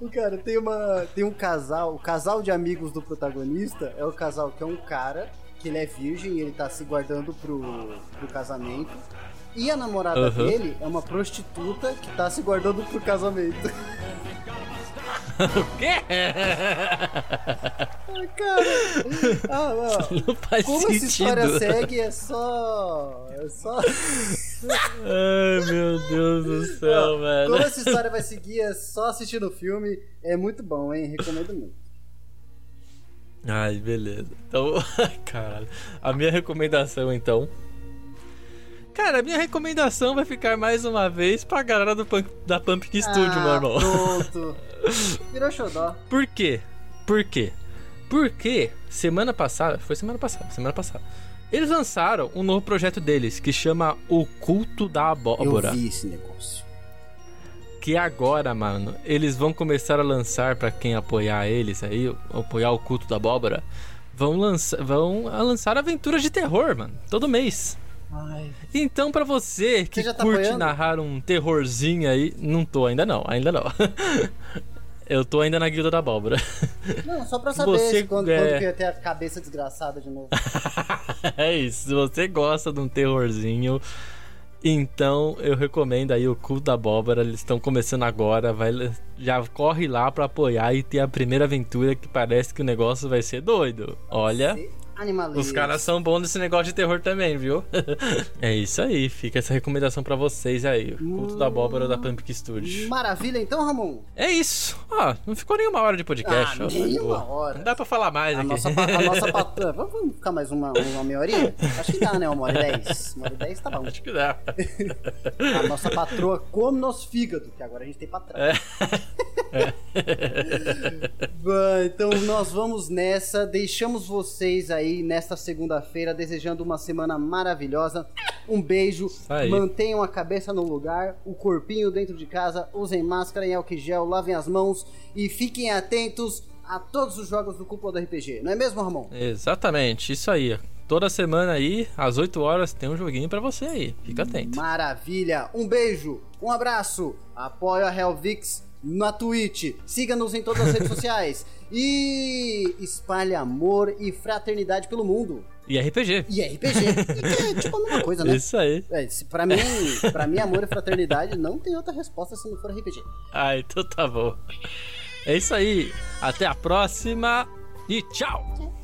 O 0.00 0.08
cara 0.10 0.36
tem 0.38 0.58
uma. 0.58 1.06
Tem 1.14 1.24
um 1.24 1.32
casal. 1.32 1.94
O 1.94 1.98
casal 1.98 2.42
de 2.42 2.50
amigos 2.50 2.92
do 2.92 3.02
protagonista 3.02 3.94
é 3.96 4.04
o 4.04 4.12
casal 4.12 4.50
que 4.50 4.62
é 4.62 4.66
um 4.66 4.76
cara, 4.76 5.28
que 5.58 5.68
ele 5.68 5.78
é 5.78 5.86
virgem 5.86 6.32
e 6.32 6.40
ele 6.40 6.52
tá 6.52 6.68
se 6.68 6.84
guardando 6.84 7.32
pro, 7.34 7.60
pro 8.18 8.28
casamento. 8.28 8.90
E 9.56 9.70
a 9.70 9.76
namorada 9.76 10.20
Aham. 10.20 10.46
dele 10.46 10.76
é 10.80 10.86
uma 10.86 11.02
prostituta 11.02 11.92
que 11.94 12.14
tá 12.16 12.30
se 12.30 12.42
guardando 12.42 12.84
pro 12.88 13.00
casamento. 13.00 13.56
O 15.56 15.78
quê? 15.78 15.86
Ai, 18.08 18.26
cara. 18.36 18.64
Ah, 19.50 19.74
não. 19.74 20.18
Não 20.26 20.34
faz 20.34 20.64
Como 20.64 20.80
sentido. 20.80 20.96
essa 20.96 21.06
história 21.06 21.58
segue 21.58 22.00
é 22.00 22.10
só. 22.10 23.26
É 23.30 23.48
só. 23.48 23.78
Ai, 23.78 25.72
meu 25.72 25.98
Deus 26.08 26.44
do 26.44 26.66
céu, 26.78 27.12
Como 27.12 27.20
velho. 27.22 27.56
essa 27.56 27.78
história 27.78 28.10
vai 28.10 28.22
seguir 28.22 28.60
é 28.60 28.74
só 28.74 29.06
assistindo 29.06 29.46
o 29.48 29.52
filme. 29.52 29.98
É 30.22 30.36
muito 30.36 30.62
bom, 30.62 30.92
hein? 30.92 31.06
Recomendo 31.06 31.54
muito. 31.54 31.74
Ai, 33.46 33.76
beleza. 33.78 34.32
Então, 34.48 34.72
caralho. 35.24 35.68
A 36.02 36.12
minha 36.12 36.30
recomendação, 36.30 37.12
então. 37.12 37.48
Cara, 38.98 39.22
minha 39.22 39.38
recomendação 39.38 40.12
vai 40.16 40.24
ficar 40.24 40.56
mais 40.56 40.84
uma 40.84 41.08
vez 41.08 41.44
pra 41.44 41.62
galera 41.62 41.94
do 41.94 42.04
Punk, 42.04 42.28
da 42.44 42.58
Pumpkin 42.58 43.00
Studio, 43.00 43.30
Ah, 43.32 43.44
meu 43.44 43.54
irmão. 43.54 43.78
Pronto. 43.78 44.56
Virou 45.32 45.52
xodó. 45.52 45.94
Por 46.10 46.26
quê? 46.26 46.60
Por 47.06 47.22
quê? 47.22 47.52
Porque 48.10 48.72
semana 48.90 49.32
passada, 49.32 49.78
foi 49.78 49.94
semana 49.94 50.18
passada, 50.18 50.50
semana 50.50 50.72
passada, 50.74 51.00
eles 51.52 51.70
lançaram 51.70 52.28
um 52.34 52.42
novo 52.42 52.60
projeto 52.60 53.00
deles 53.00 53.38
que 53.38 53.52
chama 53.52 53.96
O 54.08 54.26
Culto 54.26 54.88
da 54.88 55.12
Abóbora. 55.12 55.68
Eu 55.68 55.74
vi 55.74 55.86
esse 55.86 56.08
negócio. 56.08 56.64
Que 57.80 57.96
agora, 57.96 58.52
mano, 58.52 58.96
eles 59.04 59.36
vão 59.36 59.52
começar 59.52 60.00
a 60.00 60.02
lançar 60.02 60.56
pra 60.56 60.72
quem 60.72 60.96
apoiar 60.96 61.46
eles 61.46 61.84
aí, 61.84 62.12
apoiar 62.34 62.72
o 62.72 62.80
Culto 62.80 63.06
da 63.06 63.14
Abóbora, 63.14 63.62
vão 64.12 64.36
lançar, 64.36 64.82
vão 64.82 65.26
lançar 65.26 65.78
aventuras 65.78 66.20
de 66.20 66.30
terror, 66.30 66.76
mano, 66.76 66.94
todo 67.08 67.28
mês. 67.28 67.78
Ai. 68.10 68.50
Então, 68.74 69.12
pra 69.12 69.24
você 69.24 69.84
que 69.86 70.02
Você 70.02 70.14
tá 70.14 70.22
curte 70.22 70.38
apoiando? 70.40 70.58
narrar 70.58 70.98
um 70.98 71.20
terrorzinho 71.20 72.08
aí, 72.10 72.32
não 72.38 72.64
tô 72.64 72.86
ainda 72.86 73.04
não, 73.04 73.22
ainda 73.26 73.52
não. 73.52 73.64
Eu 75.08 75.24
tô 75.24 75.40
ainda 75.40 75.58
na 75.58 75.68
Guilda 75.70 75.90
da 75.90 75.98
Abóbora. 75.98 76.36
Não, 77.06 77.24
só 77.26 77.38
pra 77.38 77.52
saber 77.54 77.70
Você 77.78 78.02
quando, 78.02 78.28
é- 78.30 78.36
quando 78.38 78.58
que 78.58 78.64
ia 78.64 78.72
ter 78.74 78.84
a 78.84 78.92
cabeça 78.92 79.40
desgraçada 79.40 80.02
de 80.02 80.10
novo. 80.10 80.28
é 81.34 81.56
isso, 81.56 81.88
se 81.88 81.94
você 81.94 82.28
gosta 82.28 82.70
de 82.70 82.78
um 82.78 82.86
terrorzinho, 82.86 83.80
então 84.62 85.34
eu 85.40 85.56
recomendo 85.56 86.12
aí 86.12 86.28
o 86.28 86.36
Culto 86.36 86.64
da 86.64 86.74
Abóbora, 86.74 87.22
eles 87.22 87.36
estão 87.36 87.58
começando 87.58 88.02
agora, 88.02 88.52
vai, 88.52 88.70
já 89.16 89.42
corre 89.46 89.88
lá 89.88 90.10
pra 90.12 90.26
apoiar 90.26 90.74
e 90.74 90.82
ter 90.82 91.00
a 91.00 91.08
primeira 91.08 91.46
aventura 91.46 91.94
que 91.94 92.06
parece 92.06 92.52
que 92.52 92.60
o 92.60 92.64
negócio 92.64 93.08
vai 93.08 93.22
ser 93.22 93.40
doido. 93.40 93.96
Olha, 94.10 94.58
Os 95.36 95.52
caras 95.52 95.82
são 95.82 96.02
bons 96.02 96.20
nesse 96.22 96.38
negócio 96.38 96.66
de 96.66 96.74
terror 96.74 97.00
também, 97.00 97.36
viu? 97.36 97.64
é 98.40 98.54
isso 98.54 98.82
aí, 98.82 99.08
fica 99.08 99.38
essa 99.38 99.52
recomendação 99.52 100.02
pra 100.02 100.16
vocês 100.16 100.64
aí, 100.64 100.94
o 100.94 100.98
Culto 100.98 101.36
da 101.36 101.46
Abóbora 101.46 101.86
da 101.86 101.96
Pumpkin 101.98 102.32
Studio. 102.32 102.88
Maravilha, 102.88 103.38
então, 103.38 103.64
Ramon. 103.64 103.98
É 104.16 104.30
isso. 104.30 104.76
Ó, 104.90 105.14
não 105.26 105.36
ficou 105.36 105.56
nenhuma 105.56 105.80
hora 105.82 105.96
de 105.96 106.04
podcast. 106.04 106.62
Ah, 106.62 106.66
ó, 106.66 106.68
nem 106.68 106.98
boa. 106.98 107.18
uma 107.18 107.24
hora. 107.24 107.58
Não 107.58 107.64
dá 107.64 107.74
pra 107.76 107.84
falar 107.84 108.10
mais 108.10 108.36
A 108.36 108.40
aqui. 108.40 108.48
nossa, 108.48 108.68
a 108.68 109.02
nossa 109.02 109.30
patroa. 109.32 109.72
Vamos 109.72 109.92
vamos 109.92 110.14
ficar 110.16 110.32
mais 110.32 110.50
uma, 110.50 110.72
uma 110.72 111.04
meia 111.04 111.20
horinha? 111.20 111.54
Acho 111.78 111.92
que 111.92 111.98
dá, 111.98 112.18
né? 112.18 112.28
Uma 112.28 112.44
hora 112.44 112.68
e 112.68 112.78
dez. 112.78 113.14
Uma 113.16 113.26
hora 113.26 113.34
e 113.34 113.36
dez 113.38 113.60
tá 113.60 113.70
bom. 113.70 113.86
Acho 113.86 114.02
que 114.02 114.12
dá. 114.12 114.36
A 115.58 115.62
nossa 115.68 115.90
patroa 115.90 116.38
come 116.50 116.78
nosso 116.78 117.08
fígado, 117.08 117.50
que 117.56 117.62
agora 117.62 117.84
a 117.84 117.86
gente 117.86 117.98
tem 117.98 118.08
patrão. 118.08 118.40
É. 118.40 118.52
Bom, 121.42 121.82
então 121.84 122.10
nós 122.26 122.50
vamos 122.52 122.88
nessa. 122.88 123.46
Deixamos 123.46 124.06
vocês 124.06 124.70
aí 124.70 125.02
nesta 125.02 125.36
segunda-feira, 125.36 126.12
desejando 126.14 126.62
uma 126.62 126.78
semana 126.78 127.18
maravilhosa. 127.18 128.06
Um 128.48 128.60
beijo. 128.60 129.08
Mantenham 129.48 130.02
a 130.02 130.08
cabeça 130.08 130.52
no 130.52 130.62
lugar, 130.62 131.16
o 131.24 131.34
corpinho 131.34 131.90
dentro 131.90 132.16
de 132.16 132.26
casa. 132.26 132.68
Usem 132.72 133.02
máscara 133.02 133.46
em 133.46 133.54
álcool 133.54 133.76
gel, 133.76 134.04
lavem 134.04 134.34
as 134.34 134.46
mãos 134.46 134.86
e 135.14 135.28
fiquem 135.28 135.70
atentos 135.70 136.42
a 136.64 136.78
todos 136.78 137.18
os 137.18 137.28
jogos 137.28 137.56
do 137.56 137.64
Cúpula 137.64 137.92
do 137.92 137.98
RPG. 137.98 138.42
Não 138.42 138.52
é 138.52 138.54
mesmo, 138.54 138.82
Ramon? 138.82 139.08
Exatamente, 139.10 140.12
isso 140.12 140.30
aí. 140.30 140.58
Toda 140.86 141.10
semana 141.10 141.52
aí, 141.52 141.86
às 141.96 142.16
8 142.16 142.40
horas, 142.40 142.72
tem 142.72 142.88
um 142.88 142.96
joguinho 142.96 143.28
pra 143.28 143.40
você 143.40 143.66
aí. 143.66 143.94
Fica 144.04 144.22
atento. 144.22 144.56
Maravilha! 144.56 145.50
Um 145.54 145.68
beijo, 145.68 146.20
um 146.40 146.50
abraço, 146.50 147.14
apoio 147.36 147.86
a 147.86 147.94
Helvix 147.94 148.67
na 148.82 149.12
Twitch, 149.12 149.74
siga-nos 149.86 150.34
em 150.34 150.42
todas 150.42 150.68
as 150.68 150.72
redes 150.72 150.88
sociais 150.94 151.44
e 151.70 152.74
espalhe 152.80 153.34
amor 153.34 153.94
e 153.98 154.12
fraternidade 154.12 154.88
pelo 154.88 155.04
mundo. 155.04 155.44
E 155.68 155.78
RPG. 155.78 156.24
E 156.30 156.40
RPG, 156.40 156.58
e 156.58 157.36
que 157.36 157.42
é 157.42 157.54
tipo 157.54 157.76
a 157.76 157.80
mesma 157.84 158.02
coisa, 158.02 158.24
né? 158.24 158.36
Isso 158.36 158.56
aí. 158.56 158.82
É, 158.90 159.06
pra, 159.28 159.44
mim, 159.44 159.56
pra 160.12 160.26
mim, 160.26 160.38
amor 160.38 160.64
e 160.64 160.66
fraternidade 160.66 161.36
não 161.36 161.58
tem 161.58 161.76
outra 161.76 161.92
resposta 161.92 162.34
se 162.36 162.48
não 162.48 162.56
for 162.56 162.70
RPG. 162.70 163.02
Ah, 163.32 163.56
então 163.58 163.86
tá 163.86 164.08
bom. 164.08 164.34
É 165.26 165.36
isso 165.36 165.54
aí. 165.54 165.92
Até 166.22 166.46
a 166.46 166.54
próxima. 166.54 167.46
e 167.86 168.00
tchau! 168.12 168.77